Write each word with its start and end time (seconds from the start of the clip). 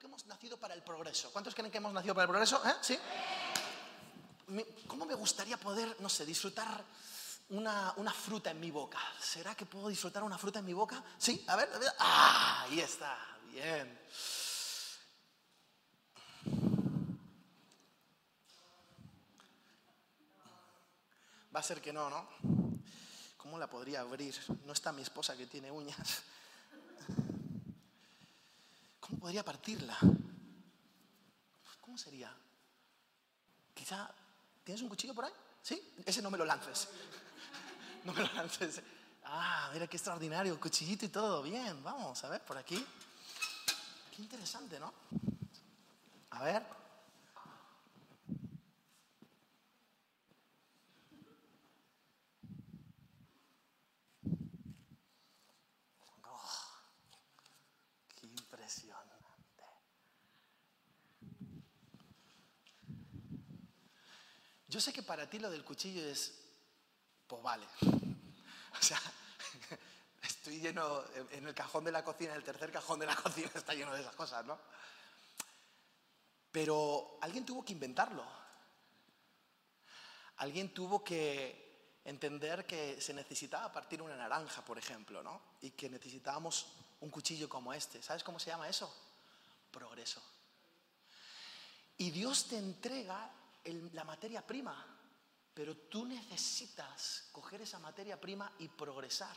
que 0.00 0.06
hemos 0.06 0.24
nacido 0.24 0.56
para 0.56 0.72
el 0.72 0.82
progreso. 0.82 1.30
¿Cuántos 1.30 1.54
creen 1.54 1.70
que 1.70 1.76
hemos 1.76 1.92
nacido 1.92 2.14
para 2.14 2.24
el 2.24 2.30
progreso? 2.30 2.62
¿Eh? 2.88 2.98
¿Cómo 4.86 5.04
me 5.04 5.14
gustaría 5.14 5.58
poder, 5.58 5.94
no 6.00 6.08
sé, 6.08 6.24
disfrutar 6.24 6.82
una, 7.50 7.92
una, 7.98 8.10
fruta 8.10 8.50
en 8.50 8.58
mi 8.58 8.70
boca? 8.70 8.98
¿Será 9.20 9.54
que 9.54 9.66
puedo 9.66 9.88
disfrutar 9.88 10.22
una 10.22 10.38
fruta 10.38 10.60
en 10.60 10.64
mi 10.64 10.72
boca? 10.72 11.04
Sí, 11.18 11.44
a 11.46 11.54
ver, 11.54 11.68
a 11.74 11.78
ver. 11.78 11.92
Ah, 11.98 12.62
ahí 12.62 12.80
está, 12.80 13.18
bien. 13.52 14.00
Va 21.54 21.60
a 21.60 21.62
ser 21.62 21.82
que 21.82 21.92
no, 21.92 22.08
¿no? 22.08 22.26
¿Cómo 23.36 23.58
la 23.58 23.68
podría 23.68 24.00
abrir? 24.00 24.34
No 24.64 24.72
está 24.72 24.92
mi 24.92 25.02
esposa 25.02 25.36
que 25.36 25.46
tiene 25.46 25.70
uñas. 25.70 26.22
¿Cómo 29.10 29.22
podría 29.22 29.44
partirla? 29.44 29.98
¿Cómo 31.80 31.98
sería? 31.98 32.32
Quizá, 33.74 34.08
¿tienes 34.62 34.82
un 34.82 34.88
cuchillo 34.88 35.14
por 35.14 35.24
ahí? 35.24 35.32
¿Sí? 35.60 35.82
Ese 36.06 36.22
no 36.22 36.30
me 36.30 36.38
lo 36.38 36.44
lances. 36.44 36.88
No 38.02 38.14
me 38.14 38.22
lo 38.22 38.32
lances. 38.32 38.80
Ah, 39.24 39.68
mira 39.74 39.86
qué 39.86 39.98
extraordinario, 39.98 40.58
cuchillito 40.58 41.04
y 41.04 41.10
todo. 41.10 41.42
Bien, 41.42 41.84
vamos, 41.84 42.24
a 42.24 42.30
ver, 42.30 42.42
por 42.42 42.56
aquí. 42.56 42.82
Qué 44.16 44.22
interesante, 44.22 44.80
¿no? 44.80 44.94
A 46.30 46.42
ver. 46.42 46.64
Yo 64.70 64.80
sé 64.80 64.92
que 64.92 65.02
para 65.02 65.28
ti 65.28 65.40
lo 65.40 65.50
del 65.50 65.64
cuchillo 65.64 66.00
es, 66.06 66.32
pues 67.26 67.42
vale. 67.42 67.66
O 68.72 68.82
sea, 68.82 69.00
estoy 70.22 70.60
lleno, 70.60 71.02
en 71.32 71.44
el 71.44 71.54
cajón 71.54 71.82
de 71.82 71.90
la 71.90 72.04
cocina, 72.04 72.36
el 72.36 72.44
tercer 72.44 72.70
cajón 72.70 73.00
de 73.00 73.06
la 73.06 73.16
cocina 73.22 73.50
está 73.52 73.74
lleno 73.74 73.92
de 73.92 74.00
esas 74.00 74.14
cosas, 74.14 74.46
¿no? 74.46 74.56
Pero 76.52 77.18
alguien 77.20 77.44
tuvo 77.44 77.64
que 77.64 77.72
inventarlo. 77.72 78.24
Alguien 80.36 80.72
tuvo 80.72 81.02
que 81.02 81.98
entender 82.04 82.64
que 82.64 83.00
se 83.00 83.12
necesitaba 83.12 83.72
partir 83.72 84.00
una 84.00 84.16
naranja, 84.16 84.64
por 84.64 84.78
ejemplo, 84.78 85.20
¿no? 85.20 85.42
Y 85.62 85.72
que 85.72 85.90
necesitábamos 85.90 86.68
un 87.00 87.10
cuchillo 87.10 87.48
como 87.48 87.74
este. 87.74 88.00
¿Sabes 88.04 88.22
cómo 88.22 88.38
se 88.38 88.50
llama 88.50 88.68
eso? 88.68 88.88
Progreso. 89.72 90.22
Y 91.98 92.12
Dios 92.12 92.46
te 92.46 92.56
entrega 92.56 93.32
la 93.64 94.04
materia 94.04 94.46
prima, 94.46 94.86
pero 95.54 95.76
tú 95.76 96.04
necesitas 96.04 97.28
coger 97.32 97.62
esa 97.62 97.78
materia 97.78 98.20
prima 98.20 98.52
y 98.58 98.68
progresar. 98.68 99.36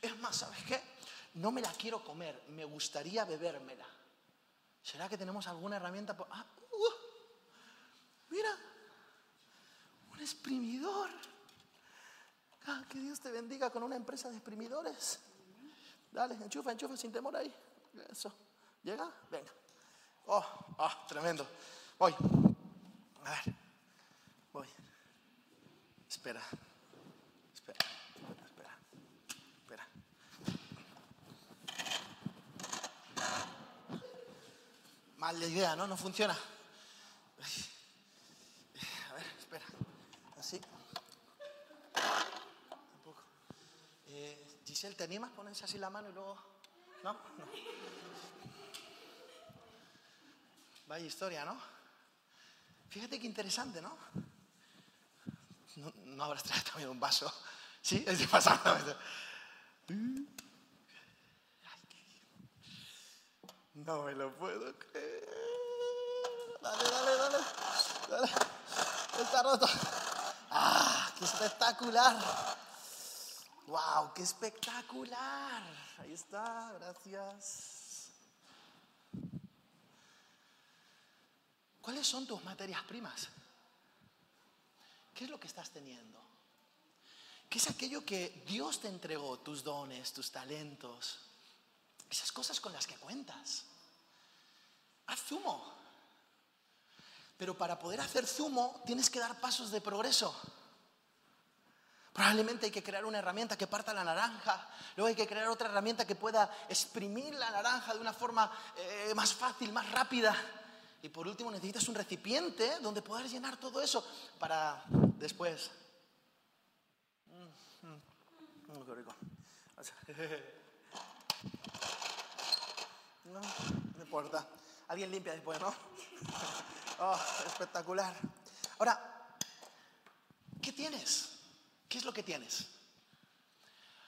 Es 0.00 0.18
más, 0.18 0.36
¿sabes 0.36 0.62
qué? 0.64 0.80
No 1.34 1.52
me 1.52 1.60
la 1.60 1.72
quiero 1.72 2.04
comer, 2.04 2.44
me 2.48 2.64
gustaría 2.64 3.24
bebérmela. 3.24 3.86
¿Será 4.82 5.08
que 5.08 5.18
tenemos 5.18 5.46
alguna 5.46 5.76
herramienta? 5.76 6.16
Ah, 6.30 6.46
uh, 6.72 6.92
mira, 8.30 8.50
un 10.12 10.20
exprimidor. 10.20 11.10
Ah, 12.66 12.84
que 12.88 12.98
Dios 12.98 13.20
te 13.20 13.30
bendiga 13.30 13.70
con 13.70 13.82
una 13.82 13.96
empresa 13.96 14.28
de 14.28 14.36
exprimidores. 14.36 15.20
Dale, 16.10 16.34
enchufa, 16.34 16.72
enchufa 16.72 16.96
sin 16.96 17.12
temor 17.12 17.36
ahí. 17.36 17.54
Eso. 18.10 18.32
¿Llega? 18.82 19.12
Venga. 19.30 19.52
Oh, 20.26 20.44
oh, 20.78 21.06
tremendo. 21.08 21.46
Voy. 21.98 22.14
A 23.24 23.30
ver, 23.30 23.54
voy. 24.52 24.68
Espera. 26.08 26.42
Espera, 27.54 27.78
espera, 28.44 28.78
espera. 29.60 29.88
Mal 35.18 35.38
la 35.38 35.46
idea, 35.46 35.76
¿no? 35.76 35.86
No 35.86 35.96
funciona. 35.96 36.32
A 39.10 39.14
ver, 39.14 39.26
espera. 39.38 39.64
Así. 40.38 40.60
Tampoco. 41.92 43.22
Eh, 44.08 44.60
Giselle, 44.66 44.96
¿te 44.96 45.04
animas? 45.04 45.30
Pones 45.32 45.62
así 45.62 45.78
la 45.78 45.90
mano 45.90 46.08
y 46.08 46.12
luego... 46.12 46.36
¿No? 47.04 47.12
No. 47.12 47.20
Vaya 50.86 51.06
historia, 51.06 51.44
¿no? 51.44 51.79
Fíjate 52.90 53.20
qué 53.20 53.26
interesante, 53.26 53.80
¿no? 53.80 53.96
No, 56.04 56.24
habrás 56.24 56.42
traído 56.42 56.64
también 56.64 56.90
un 56.90 57.00
vaso. 57.00 57.32
¿Sí? 57.80 58.04
Estoy 58.06 58.26
pasando. 58.26 58.76
No 63.72 64.02
me 64.02 64.12
lo 64.12 64.30
puedo 64.36 64.78
creer. 64.78 65.26
Dale, 66.60 66.84
dale, 66.84 67.16
dale. 67.16 67.38
dale. 68.10 68.28
Está 69.22 69.42
roto. 69.42 69.66
¡Ah! 70.50 71.10
¡Qué 71.18 71.24
espectacular! 71.24 72.16
¡Wow! 73.66 74.12
¡Qué 74.14 74.22
espectacular! 74.22 75.62
Ahí 75.98 76.12
está, 76.12 76.72
gracias. 76.78 77.79
¿Cuáles 81.80 82.06
son 82.06 82.26
tus 82.26 82.42
materias 82.44 82.82
primas? 82.82 83.28
¿Qué 85.14 85.24
es 85.24 85.30
lo 85.30 85.40
que 85.40 85.46
estás 85.48 85.70
teniendo? 85.70 86.20
¿Qué 87.48 87.58
es 87.58 87.68
aquello 87.68 88.04
que 88.04 88.44
Dios 88.46 88.80
te 88.80 88.88
entregó? 88.88 89.38
Tus 89.40 89.64
dones, 89.64 90.12
tus 90.12 90.30
talentos, 90.30 91.18
esas 92.08 92.30
cosas 92.32 92.60
con 92.60 92.72
las 92.72 92.86
que 92.86 92.96
cuentas. 92.96 93.64
Haz 95.06 95.20
zumo. 95.20 95.74
Pero 97.36 97.56
para 97.56 97.78
poder 97.78 98.00
hacer 98.00 98.26
zumo 98.26 98.82
tienes 98.86 99.10
que 99.10 99.18
dar 99.18 99.40
pasos 99.40 99.70
de 99.70 99.80
progreso. 99.80 100.34
Probablemente 102.12 102.66
hay 102.66 102.72
que 102.72 102.82
crear 102.82 103.04
una 103.04 103.18
herramienta 103.18 103.56
que 103.56 103.66
parta 103.66 103.94
la 103.94 104.04
naranja, 104.04 104.68
luego 104.96 105.08
hay 105.08 105.14
que 105.14 105.26
crear 105.26 105.48
otra 105.48 105.68
herramienta 105.68 106.06
que 106.06 106.16
pueda 106.16 106.50
exprimir 106.68 107.32
la 107.34 107.50
naranja 107.50 107.94
de 107.94 108.00
una 108.00 108.12
forma 108.12 108.50
eh, 108.76 109.12
más 109.14 109.32
fácil, 109.32 109.72
más 109.72 109.90
rápida. 109.90 110.36
Y 111.02 111.08
por 111.08 111.26
último 111.26 111.50
necesitas 111.50 111.88
un 111.88 111.94
recipiente 111.94 112.78
donde 112.80 113.00
poder 113.02 113.28
llenar 113.28 113.58
todo 113.58 113.80
eso 113.80 114.06
para 114.38 114.84
después. 115.18 115.70
Mm, 117.26 117.86
mm, 117.86 118.84
qué 118.86 118.94
rico. 118.94 119.14
No, 123.24 123.40
no 123.96 124.02
importa. 124.02 124.44
Alguien 124.88 125.10
limpia 125.10 125.32
después, 125.32 125.60
¿no? 125.60 125.72
Oh, 127.02 127.18
espectacular. 127.46 128.14
Ahora, 128.78 129.38
¿qué 130.60 130.70
tienes? 130.72 131.38
¿Qué 131.88 131.96
es 131.96 132.04
lo 132.04 132.12
que 132.12 132.22
tienes? 132.22 132.66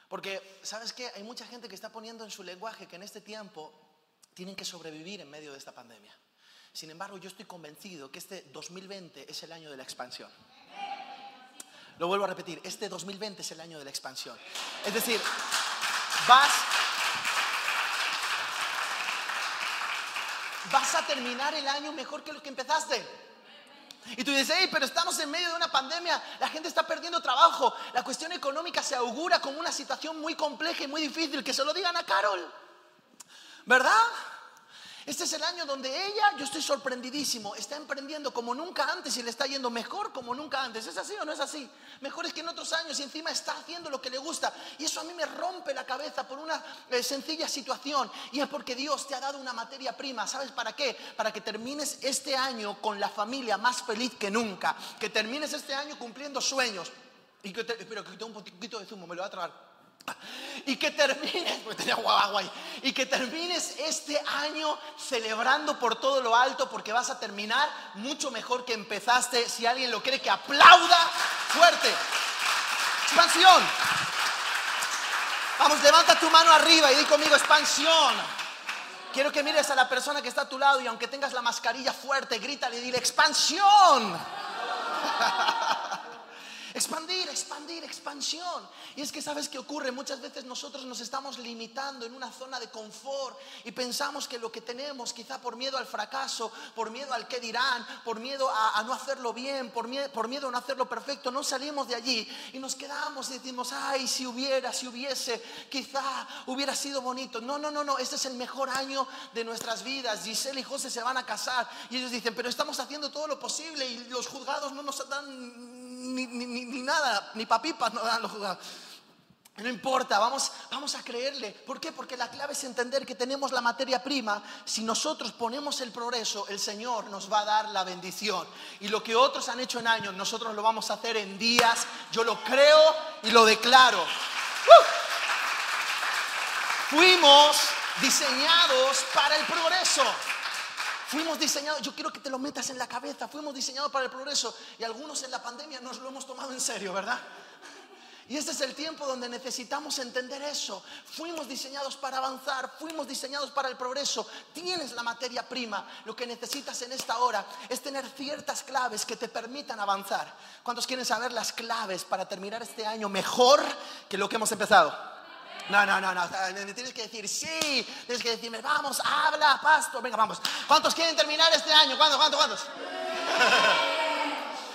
Porque, 0.08 0.58
¿sabes 0.62 0.92
qué? 0.92 1.08
Hay 1.14 1.22
mucha 1.22 1.46
gente 1.46 1.68
que 1.68 1.74
está 1.74 1.88
poniendo 1.88 2.22
en 2.22 2.30
su 2.30 2.42
lenguaje 2.42 2.86
que 2.86 2.96
en 2.96 3.02
este 3.02 3.22
tiempo 3.22 3.72
tienen 4.34 4.54
que 4.54 4.66
sobrevivir 4.66 5.22
en 5.22 5.30
medio 5.30 5.52
de 5.52 5.58
esta 5.58 5.72
pandemia. 5.72 6.14
Sin 6.72 6.90
embargo, 6.90 7.18
yo 7.18 7.28
estoy 7.28 7.44
convencido 7.44 8.10
que 8.10 8.18
este 8.18 8.46
2020 8.52 9.30
es 9.30 9.42
el 9.42 9.52
año 9.52 9.70
de 9.70 9.76
la 9.76 9.82
expansión. 9.82 10.30
Lo 11.98 12.06
vuelvo 12.06 12.24
a 12.24 12.28
repetir, 12.28 12.60
este 12.64 12.88
2020 12.88 13.42
es 13.42 13.50
el 13.52 13.60
año 13.60 13.78
de 13.78 13.84
la 13.84 13.90
expansión. 13.90 14.36
Es 14.86 14.94
decir, 14.94 15.20
vas, 16.26 16.50
vas 20.72 20.94
a 20.94 21.06
terminar 21.06 21.54
el 21.54 21.68
año 21.68 21.92
mejor 21.92 22.24
que 22.24 22.32
lo 22.32 22.42
que 22.42 22.48
empezaste. 22.48 23.06
Y 24.16 24.24
tú 24.24 24.32
dices, 24.32 24.56
hey, 24.58 24.68
pero 24.72 24.86
estamos 24.86 25.16
en 25.20 25.30
medio 25.30 25.50
de 25.50 25.54
una 25.54 25.70
pandemia, 25.70 26.20
la 26.40 26.48
gente 26.48 26.68
está 26.68 26.86
perdiendo 26.86 27.20
trabajo, 27.20 27.72
la 27.92 28.02
cuestión 28.02 28.32
económica 28.32 28.82
se 28.82 28.96
augura 28.96 29.40
como 29.40 29.60
una 29.60 29.70
situación 29.70 30.20
muy 30.20 30.34
compleja 30.34 30.84
y 30.84 30.88
muy 30.88 31.02
difícil, 31.02 31.44
que 31.44 31.52
se 31.52 31.64
lo 31.64 31.74
digan 31.74 31.96
a 31.96 32.04
Carol. 32.04 32.50
¿Verdad? 33.66 34.02
Este 35.04 35.24
es 35.24 35.32
el 35.32 35.42
año 35.42 35.66
donde 35.66 35.88
ella, 35.88 36.36
yo 36.38 36.44
estoy 36.44 36.62
sorprendidísimo, 36.62 37.56
está 37.56 37.76
emprendiendo 37.76 38.32
como 38.32 38.54
nunca 38.54 38.90
antes 38.92 39.16
y 39.16 39.22
le 39.22 39.30
está 39.30 39.46
yendo 39.46 39.68
mejor 39.68 40.12
como 40.12 40.32
nunca 40.32 40.62
antes. 40.62 40.86
¿Es 40.86 40.96
así 40.96 41.14
o 41.20 41.24
no 41.24 41.32
es 41.32 41.40
así? 41.40 41.68
Mejor 42.00 42.26
es 42.26 42.32
que 42.32 42.40
en 42.40 42.48
otros 42.48 42.72
años 42.72 42.98
y 43.00 43.02
encima 43.02 43.30
está 43.30 43.52
haciendo 43.52 43.90
lo 43.90 44.00
que 44.00 44.10
le 44.10 44.18
gusta. 44.18 44.52
Y 44.78 44.84
eso 44.84 45.00
a 45.00 45.04
mí 45.04 45.12
me 45.14 45.26
rompe 45.26 45.74
la 45.74 45.84
cabeza 45.84 46.26
por 46.26 46.38
una 46.38 46.62
eh, 46.88 47.02
sencilla 47.02 47.48
situación. 47.48 48.10
Y 48.30 48.40
es 48.40 48.48
porque 48.48 48.76
Dios 48.76 49.08
te 49.08 49.16
ha 49.16 49.20
dado 49.20 49.38
una 49.38 49.52
materia 49.52 49.96
prima. 49.96 50.26
¿Sabes 50.28 50.52
para 50.52 50.72
qué? 50.74 50.96
Para 51.16 51.32
que 51.32 51.40
termines 51.40 51.98
este 52.02 52.36
año 52.36 52.80
con 52.80 53.00
la 53.00 53.08
familia 53.08 53.58
más 53.58 53.82
feliz 53.82 54.12
que 54.18 54.30
nunca. 54.30 54.76
Que 55.00 55.10
termines 55.10 55.52
este 55.52 55.74
año 55.74 55.98
cumpliendo 55.98 56.40
sueños. 56.40 56.92
Y 57.42 57.52
que 57.52 57.64
te, 57.64 57.80
espero 57.80 58.04
que 58.04 58.10
tenga 58.12 58.26
un 58.26 58.34
poquito 58.34 58.78
de 58.78 58.86
zumo, 58.86 59.06
me 59.08 59.16
lo 59.16 59.22
va 59.22 59.26
a 59.26 59.30
tragar. 59.30 59.71
Y 60.66 60.76
que 60.76 60.92
termines, 60.92 61.76
tenía 61.76 61.96
y 62.82 62.92
que 62.92 63.06
termines 63.06 63.76
este 63.78 64.20
año 64.42 64.78
celebrando 64.96 65.78
por 65.78 65.96
todo 65.96 66.20
lo 66.20 66.36
alto, 66.36 66.68
porque 66.70 66.92
vas 66.92 67.10
a 67.10 67.18
terminar 67.18 67.68
mucho 67.94 68.30
mejor 68.30 68.64
que 68.64 68.74
empezaste. 68.74 69.48
Si 69.48 69.66
alguien 69.66 69.90
lo 69.90 70.02
cree, 70.02 70.20
que 70.20 70.30
aplauda 70.30 70.98
fuerte. 71.48 71.88
Expansión. 73.04 73.62
Vamos, 75.58 75.82
levanta 75.82 76.18
tu 76.18 76.30
mano 76.30 76.52
arriba 76.52 76.90
y 76.92 76.96
di 76.96 77.04
conmigo 77.04 77.34
expansión. 77.36 78.14
Quiero 79.12 79.30
que 79.30 79.42
mires 79.42 79.68
a 79.70 79.74
la 79.74 79.88
persona 79.88 80.22
que 80.22 80.28
está 80.28 80.42
a 80.42 80.48
tu 80.48 80.58
lado 80.58 80.80
y 80.80 80.86
aunque 80.86 81.06
tengas 81.06 81.32
la 81.32 81.42
mascarilla 81.42 81.92
fuerte, 81.92 82.38
grítale 82.38 82.78
y 82.78 82.80
dile 82.80 82.98
expansión. 82.98 84.18
Expandir, 86.74 87.28
expandir, 87.28 87.84
expansión. 87.84 88.68
Y 88.96 89.02
es 89.02 89.12
que 89.12 89.20
sabes 89.20 89.48
qué 89.48 89.58
ocurre, 89.58 89.92
muchas 89.92 90.20
veces 90.20 90.44
nosotros 90.44 90.84
nos 90.84 91.00
estamos 91.00 91.38
limitando 91.38 92.06
en 92.06 92.14
una 92.14 92.32
zona 92.32 92.58
de 92.58 92.70
confort 92.70 93.38
y 93.64 93.72
pensamos 93.72 94.26
que 94.26 94.38
lo 94.38 94.50
que 94.50 94.62
tenemos, 94.62 95.12
quizá 95.12 95.40
por 95.40 95.56
miedo 95.56 95.76
al 95.76 95.86
fracaso, 95.86 96.50
por 96.74 96.90
miedo 96.90 97.12
al 97.12 97.28
que 97.28 97.40
dirán, 97.40 97.86
por 98.04 98.20
miedo 98.20 98.50
a, 98.50 98.82
no 98.84 98.92
hacerlo 98.92 99.32
bien, 99.32 99.70
por 99.70 99.82
por 100.12 100.28
miedo 100.28 100.48
a 100.48 100.50
no 100.50 100.58
hacerlo 100.58 100.88
perfecto, 100.88 101.30
no 101.30 101.42
salimos 101.42 101.88
de 101.88 101.94
allí 101.94 102.28
y 102.52 102.58
nos 102.58 102.74
quedamos 102.74 103.28
y 103.30 103.34
decimos, 103.34 103.72
ay, 103.72 104.06
si 104.08 104.26
hubiera, 104.26 104.72
si 104.72 104.86
hubiese, 104.86 105.42
quizá 105.70 106.26
hubiera 106.46 106.74
sido 106.74 107.02
bonito. 107.02 107.40
No, 107.40 107.58
no, 107.58 107.70
no, 107.70 107.84
no, 107.84 107.98
este 107.98 108.16
es 108.16 108.24
el 108.26 108.34
mejor 108.34 108.70
año 108.70 109.06
de 109.34 109.44
nuestras 109.44 109.82
vidas. 109.82 110.24
Giselle 110.24 110.60
y 110.60 110.62
José 110.62 110.90
se 110.90 111.02
van 111.02 111.16
a 111.16 111.26
casar 111.26 111.68
y 111.90 111.96
ellos 111.98 112.10
dicen, 112.10 112.34
pero 112.34 112.48
estamos 112.48 112.78
haciendo 112.80 113.10
todo 113.10 113.26
lo 113.26 113.38
posible 113.38 113.86
y 113.86 113.98
los 114.08 114.26
juzgados 114.26 114.72
no 114.72 114.82
nos 114.82 115.08
dan 115.08 115.81
ni, 116.02 116.26
ni, 116.26 116.82
nada, 116.82 117.30
ni 117.34 117.46
papipas 117.46 117.92
no 117.92 118.02
dan 118.02 118.22
los 118.22 118.30
juzgados. 118.30 118.58
No 119.56 119.68
importa, 119.68 120.18
vamos, 120.18 120.50
vamos 120.70 120.94
a 120.94 121.04
creerle. 121.04 121.50
¿Por 121.50 121.78
qué? 121.78 121.92
Porque 121.92 122.16
la 122.16 122.30
clave 122.30 122.54
es 122.54 122.64
entender 122.64 123.04
que 123.04 123.14
tenemos 123.14 123.52
la 123.52 123.60
materia 123.60 124.02
prima. 124.02 124.42
Si 124.64 124.82
nosotros 124.82 125.32
ponemos 125.32 125.80
el 125.82 125.92
progreso, 125.92 126.46
el 126.48 126.58
Señor 126.58 127.04
nos 127.10 127.30
va 127.30 127.40
a 127.40 127.44
dar 127.44 127.68
la 127.68 127.84
bendición. 127.84 128.46
Y 128.80 128.88
lo 128.88 129.02
que 129.02 129.14
otros 129.14 129.50
han 129.50 129.60
hecho 129.60 129.78
en 129.78 129.88
años, 129.88 130.14
nosotros 130.14 130.54
lo 130.54 130.62
vamos 130.62 130.90
a 130.90 130.94
hacer 130.94 131.18
en 131.18 131.38
días. 131.38 131.86
Yo 132.10 132.24
lo 132.24 132.42
creo 132.42 132.80
y 133.24 133.30
lo 133.30 133.44
declaro. 133.44 134.02
Fuimos 136.88 137.56
diseñados 138.00 139.04
para 139.14 139.36
el 139.36 139.44
progreso. 139.44 140.02
Fuimos 141.12 141.38
diseñados, 141.38 141.82
yo 141.82 141.94
quiero 141.94 142.10
que 142.10 142.20
te 142.20 142.30
lo 142.30 142.38
metas 142.38 142.70
en 142.70 142.78
la 142.78 142.86
cabeza, 142.86 143.28
fuimos 143.28 143.52
diseñados 143.52 143.92
para 143.92 144.06
el 144.06 144.10
progreso 144.10 144.56
y 144.78 144.82
algunos 144.82 145.22
en 145.22 145.30
la 145.30 145.42
pandemia 145.42 145.78
nos 145.82 145.98
lo 145.98 146.08
hemos 146.08 146.26
tomado 146.26 146.50
en 146.52 146.58
serio, 146.58 146.94
¿verdad? 146.94 147.20
Y 148.30 148.38
este 148.38 148.52
es 148.52 148.60
el 148.62 148.74
tiempo 148.74 149.06
donde 149.06 149.28
necesitamos 149.28 149.98
entender 149.98 150.40
eso. 150.40 150.82
Fuimos 151.04 151.46
diseñados 151.46 151.98
para 151.98 152.16
avanzar, 152.16 152.72
fuimos 152.78 153.06
diseñados 153.06 153.50
para 153.50 153.68
el 153.68 153.76
progreso. 153.76 154.26
Tienes 154.54 154.92
la 154.92 155.02
materia 155.02 155.46
prima. 155.46 155.86
Lo 156.06 156.16
que 156.16 156.26
necesitas 156.26 156.80
en 156.80 156.92
esta 156.92 157.18
hora 157.18 157.44
es 157.68 157.82
tener 157.82 158.08
ciertas 158.16 158.62
claves 158.62 159.04
que 159.04 159.16
te 159.16 159.28
permitan 159.28 159.80
avanzar. 159.80 160.34
¿Cuántos 160.62 160.86
quieren 160.86 161.04
saber 161.04 161.30
las 161.30 161.52
claves 161.52 162.04
para 162.04 162.26
terminar 162.26 162.62
este 162.62 162.86
año 162.86 163.10
mejor 163.10 163.62
que 164.08 164.16
lo 164.16 164.30
que 164.30 164.36
hemos 164.36 164.52
empezado? 164.52 165.11
No, 165.72 165.86
no, 165.86 166.02
no, 166.02 166.12
no. 166.12 166.28
Tienes 166.74 166.92
que 166.92 167.04
decir 167.04 167.26
sí. 167.26 167.86
Tienes 168.06 168.22
que 168.22 168.32
decirme, 168.32 168.60
vamos, 168.60 169.00
habla, 169.02 169.58
pastor. 169.62 170.02
Venga, 170.02 170.18
vamos. 170.18 170.38
¿Cuántos 170.68 170.94
quieren 170.94 171.16
terminar 171.16 171.50
este 171.54 171.72
año? 171.72 171.96
¿Cuántos, 171.96 172.18
cuántos, 172.18 172.38
cuántos? 172.38 173.91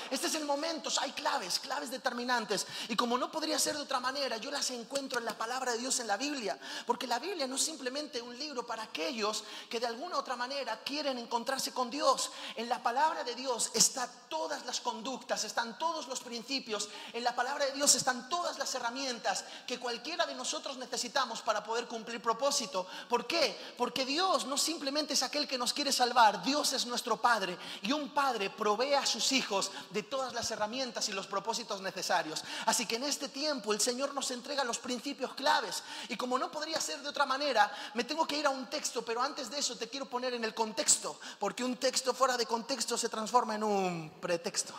Este 0.09 0.27
es 0.27 0.35
el 0.35 0.45
momento, 0.45 0.89
hay 1.01 1.11
claves, 1.11 1.59
claves 1.59 1.91
determinantes. 1.91 2.65
Y 2.89 2.95
como 2.95 3.17
no 3.17 3.31
podría 3.31 3.59
ser 3.59 3.75
de 3.75 3.83
otra 3.83 3.99
manera, 3.99 4.37
yo 4.37 4.51
las 4.51 4.69
encuentro 4.71 5.19
en 5.19 5.25
la 5.25 5.37
palabra 5.37 5.73
de 5.73 5.79
Dios 5.79 5.99
en 5.99 6.07
la 6.07 6.17
Biblia. 6.17 6.57
Porque 6.85 7.07
la 7.07 7.19
Biblia 7.19 7.47
no 7.47 7.55
es 7.55 7.63
simplemente 7.63 8.21
un 8.21 8.37
libro 8.37 8.65
para 8.65 8.83
aquellos 8.83 9.43
que 9.69 9.79
de 9.79 9.87
alguna 9.87 10.15
u 10.15 10.19
otra 10.19 10.35
manera 10.35 10.79
quieren 10.83 11.17
encontrarse 11.17 11.71
con 11.71 11.89
Dios. 11.89 12.31
En 12.55 12.69
la 12.69 12.81
palabra 12.81 13.23
de 13.23 13.35
Dios 13.35 13.71
están 13.73 14.09
todas 14.29 14.65
las 14.65 14.79
conductas, 14.79 15.43
están 15.43 15.77
todos 15.77 16.07
los 16.07 16.21
principios. 16.21 16.89
En 17.13 17.23
la 17.23 17.35
palabra 17.35 17.65
de 17.65 17.73
Dios 17.73 17.95
están 17.95 18.29
todas 18.29 18.57
las 18.57 18.73
herramientas 18.75 19.43
que 19.65 19.79
cualquiera 19.79 20.25
de 20.25 20.35
nosotros 20.35 20.77
necesitamos 20.77 21.41
para 21.41 21.63
poder 21.63 21.87
cumplir 21.87 22.21
propósito. 22.21 22.87
¿Por 23.09 23.27
qué? 23.27 23.57
Porque 23.77 24.05
Dios 24.05 24.45
no 24.45 24.57
simplemente 24.57 25.13
es 25.13 25.23
aquel 25.23 25.47
que 25.47 25.57
nos 25.57 25.73
quiere 25.73 25.91
salvar, 25.91 26.43
Dios 26.43 26.73
es 26.73 26.85
nuestro 26.85 27.17
Padre. 27.17 27.57
Y 27.81 27.91
un 27.91 28.13
Padre 28.13 28.49
provee 28.49 28.93
a 28.93 29.05
sus 29.05 29.31
hijos 29.31 29.71
de 29.89 29.96
todas 30.03 30.33
las 30.33 30.49
herramientas 30.51 31.07
y 31.09 31.13
los 31.13 31.27
propósitos 31.27 31.81
necesarios. 31.81 32.43
Así 32.65 32.85
que 32.85 32.97
en 32.97 33.03
este 33.03 33.29
tiempo 33.29 33.73
el 33.73 33.81
Señor 33.81 34.13
nos 34.13 34.31
entrega 34.31 34.63
los 34.63 34.79
principios 34.79 35.33
claves. 35.33 35.83
Y 36.09 36.17
como 36.17 36.37
no 36.37 36.51
podría 36.51 36.79
ser 36.81 37.01
de 37.01 37.09
otra 37.09 37.25
manera, 37.25 37.71
me 37.93 38.03
tengo 38.03 38.27
que 38.27 38.37
ir 38.37 38.45
a 38.45 38.49
un 38.49 38.69
texto, 38.69 39.03
pero 39.03 39.21
antes 39.21 39.49
de 39.49 39.59
eso 39.59 39.75
te 39.77 39.89
quiero 39.89 40.07
poner 40.07 40.33
en 40.33 40.43
el 40.43 40.53
contexto, 40.53 41.19
porque 41.39 41.63
un 41.63 41.77
texto 41.77 42.13
fuera 42.13 42.37
de 42.37 42.45
contexto 42.45 42.97
se 42.97 43.09
transforma 43.09 43.55
en 43.55 43.63
un 43.63 44.11
pretexto. 44.21 44.73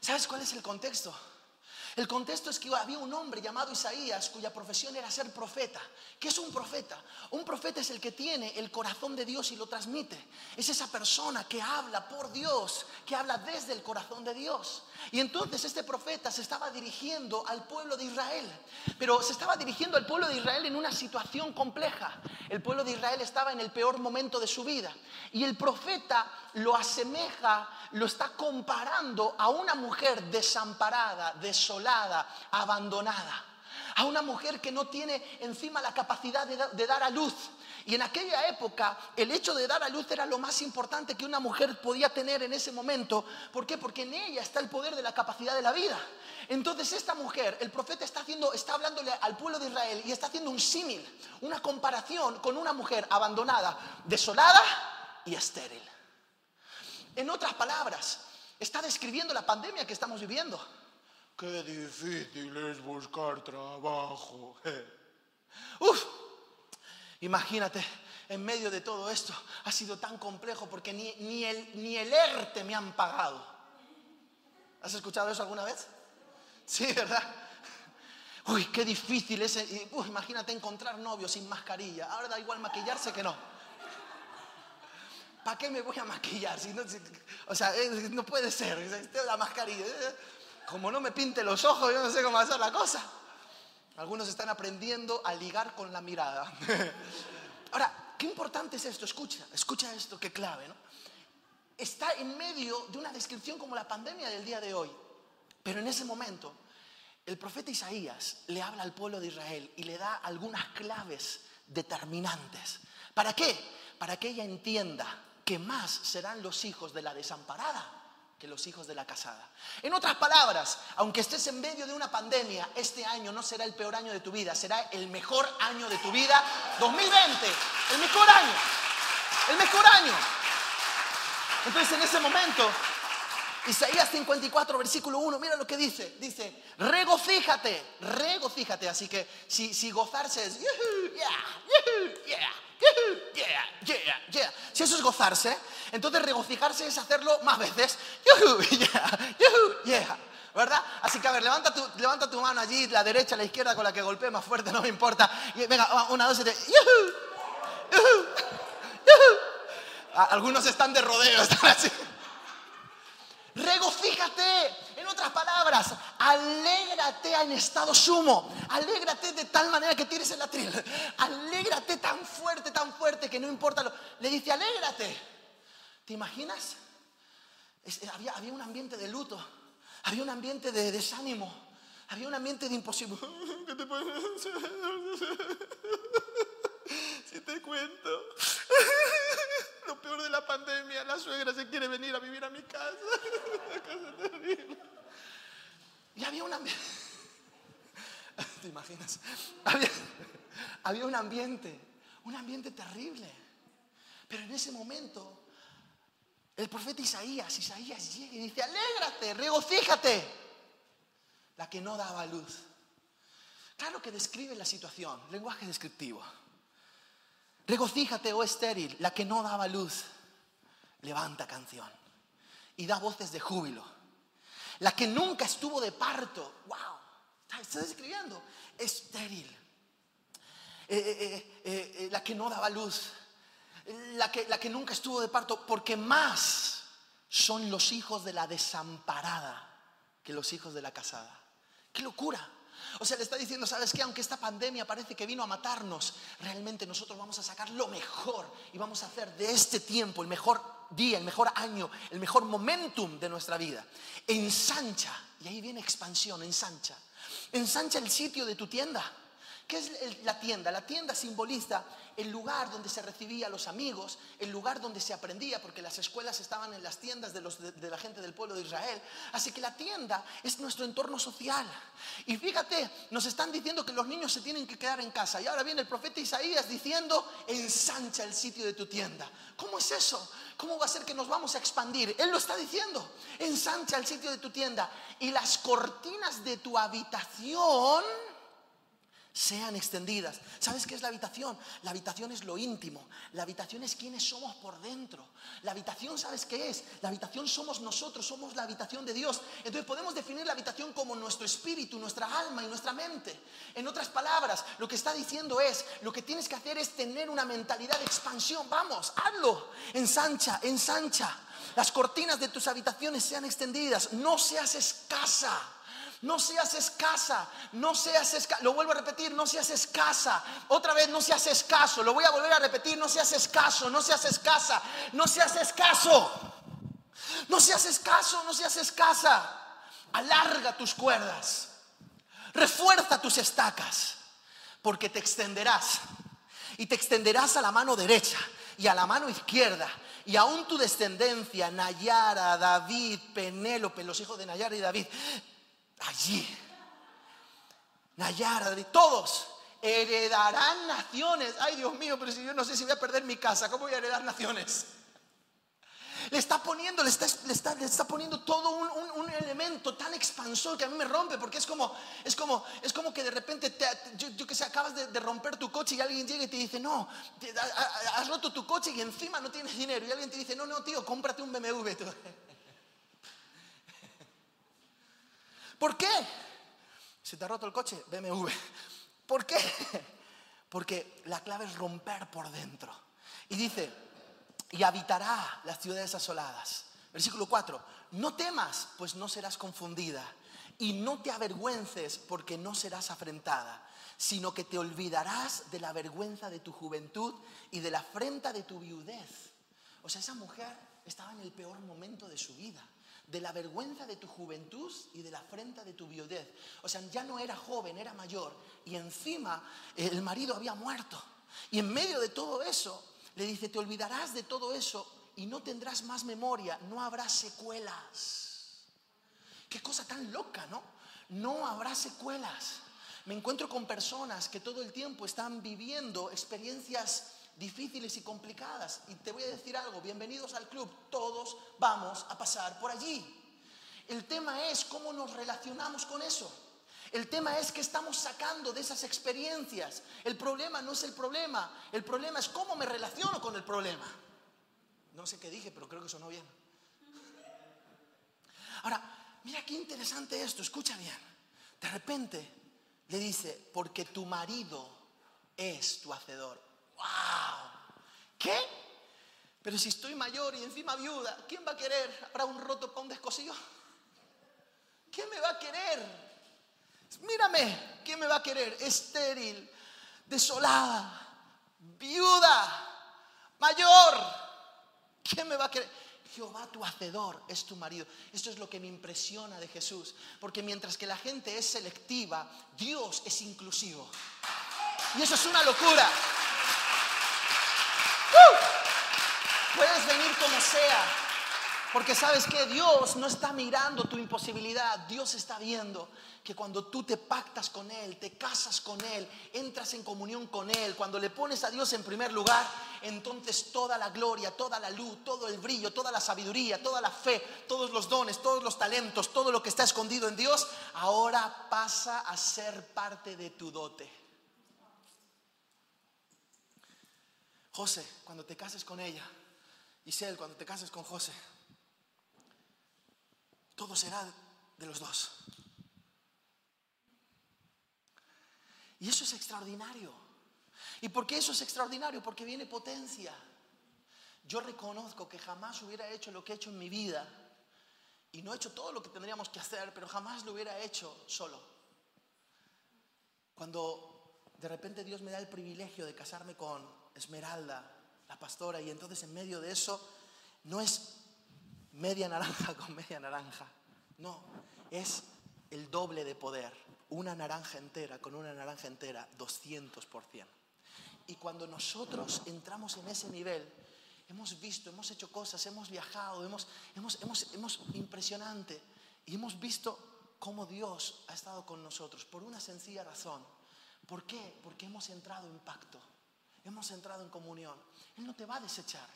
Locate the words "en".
20.66-20.76, 23.52-23.60, 37.94-38.02, 42.42-42.52, 44.02-44.14, 57.16-57.28, 68.28-68.44, 102.14-102.36, 105.80-105.88, 119.82-119.92, 121.46-121.60, 131.92-132.02, 164.96-165.06, 167.34-167.52, 204.44-204.52, 266.74-266.82, 275.00-275.10, 303.74-303.88, 401.32-401.40, 411.78-411.92, 499.92-500.02, 501.92-502.02, 510.28-510.36, 536.70-536.78, 549.24-549.34, 562.96-563.08, 575.48-575.58, 577.22-577.28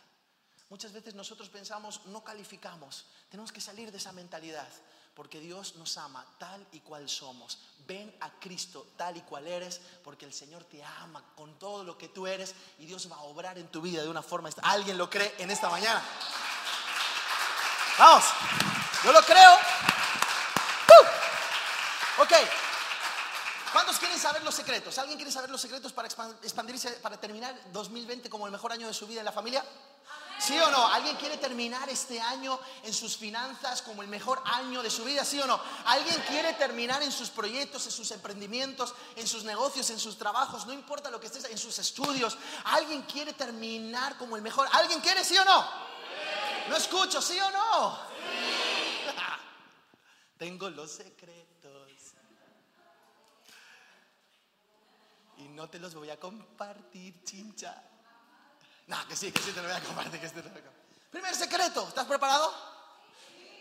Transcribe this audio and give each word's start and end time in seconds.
Muchas 0.68 0.92
veces 0.92 1.14
nosotros 1.14 1.48
pensamos, 1.48 2.04
no 2.06 2.24
calificamos, 2.24 3.06
tenemos 3.28 3.52
que 3.52 3.60
salir 3.60 3.92
de 3.92 3.98
esa 3.98 4.10
mentalidad, 4.10 4.68
porque 5.14 5.38
Dios 5.38 5.76
nos 5.76 5.96
ama 5.96 6.26
tal 6.38 6.66
y 6.72 6.80
cual 6.80 7.08
somos. 7.08 7.58
Ven 7.86 8.12
a 8.20 8.30
Cristo 8.40 8.88
tal 8.96 9.16
y 9.16 9.20
cual 9.20 9.46
eres, 9.46 9.80
porque 10.02 10.24
el 10.24 10.32
Señor 10.32 10.64
te 10.64 10.82
ama 10.82 11.22
con 11.36 11.56
todo 11.58 11.84
lo 11.84 11.96
que 11.96 12.08
tú 12.08 12.26
eres 12.26 12.54
y 12.78 12.86
Dios 12.86 13.10
va 13.10 13.16
a 13.16 13.22
obrar 13.22 13.58
en 13.58 13.68
tu 13.68 13.80
vida 13.80 14.02
de 14.02 14.08
una 14.08 14.22
forma... 14.22 14.50
¿Alguien 14.62 14.98
lo 14.98 15.08
cree 15.08 15.36
en 15.38 15.52
esta 15.52 15.70
mañana? 15.70 16.02
Vamos, 17.98 18.24
yo 19.04 19.12
lo 19.12 19.22
creo. 19.22 19.56
Ok, 22.18 22.32
¿cuántos 23.76 23.98
quieren 23.98 24.18
saber 24.18 24.42
los 24.42 24.54
secretos? 24.54 24.96
¿Alguien 24.96 25.18
quiere 25.18 25.30
saber 25.30 25.50
los 25.50 25.60
secretos 25.60 25.92
para 25.92 26.08
expandirse, 26.08 26.92
para 26.92 27.20
terminar 27.20 27.54
2020 27.72 28.30
como 28.30 28.46
el 28.46 28.52
mejor 28.52 28.72
año 28.72 28.86
de 28.86 28.94
su 28.94 29.06
vida 29.06 29.20
en 29.20 29.26
la 29.26 29.32
familia? 29.32 29.62
¿Sí 30.38 30.58
o 30.58 30.70
no? 30.70 30.86
¿Alguien 30.86 31.14
quiere 31.16 31.36
terminar 31.36 31.86
este 31.90 32.18
año 32.18 32.58
en 32.84 32.94
sus 32.94 33.18
finanzas 33.18 33.82
como 33.82 34.00
el 34.00 34.08
mejor 34.08 34.40
año 34.46 34.82
de 34.82 34.88
su 34.88 35.04
vida? 35.04 35.26
¿Sí 35.26 35.38
o 35.40 35.46
no? 35.46 35.60
¿Alguien 35.84 36.16
quiere 36.26 36.54
terminar 36.54 37.02
en 37.02 37.12
sus 37.12 37.28
proyectos, 37.28 37.84
en 37.84 37.92
sus 37.92 38.10
emprendimientos, 38.12 38.94
en 39.14 39.28
sus 39.28 39.44
negocios, 39.44 39.90
en 39.90 40.00
sus 40.00 40.16
trabajos? 40.16 40.64
No 40.64 40.72
importa 40.72 41.10
lo 41.10 41.20
que 41.20 41.26
estés, 41.26 41.44
en 41.44 41.58
sus 41.58 41.78
estudios. 41.78 42.38
¿Alguien 42.64 43.02
quiere 43.02 43.34
terminar 43.34 44.16
como 44.16 44.36
el 44.36 44.42
mejor? 44.42 44.66
¿Alguien 44.72 45.02
quiere, 45.02 45.22
sí 45.22 45.36
o 45.36 45.44
no? 45.44 45.68
No 46.70 46.76
escucho, 46.76 47.20
¿sí 47.20 47.38
o 47.38 47.50
no? 47.50 47.98
Tengo 50.38 50.70
los 50.70 50.92
secretos. 50.92 51.55
Y 55.38 55.48
no 55.48 55.68
te 55.68 55.78
los 55.78 55.94
voy 55.94 56.10
a 56.10 56.18
compartir, 56.18 57.22
chincha. 57.24 57.82
No, 58.86 59.08
que 59.08 59.16
sí, 59.16 59.32
que 59.32 59.42
sí 59.42 59.52
te 59.52 59.60
lo 59.60 59.68
voy 59.68 59.76
a 59.76 59.82
compartir, 59.82 60.20
que 60.20 60.28
sí 60.28 60.34
te 60.34 60.42
lo 60.42 60.50
voy 60.50 60.60
a 60.60 60.64
compartir. 60.64 61.10
Primer 61.10 61.34
secreto, 61.34 61.88
¿estás 61.88 62.06
preparado? 62.06 62.52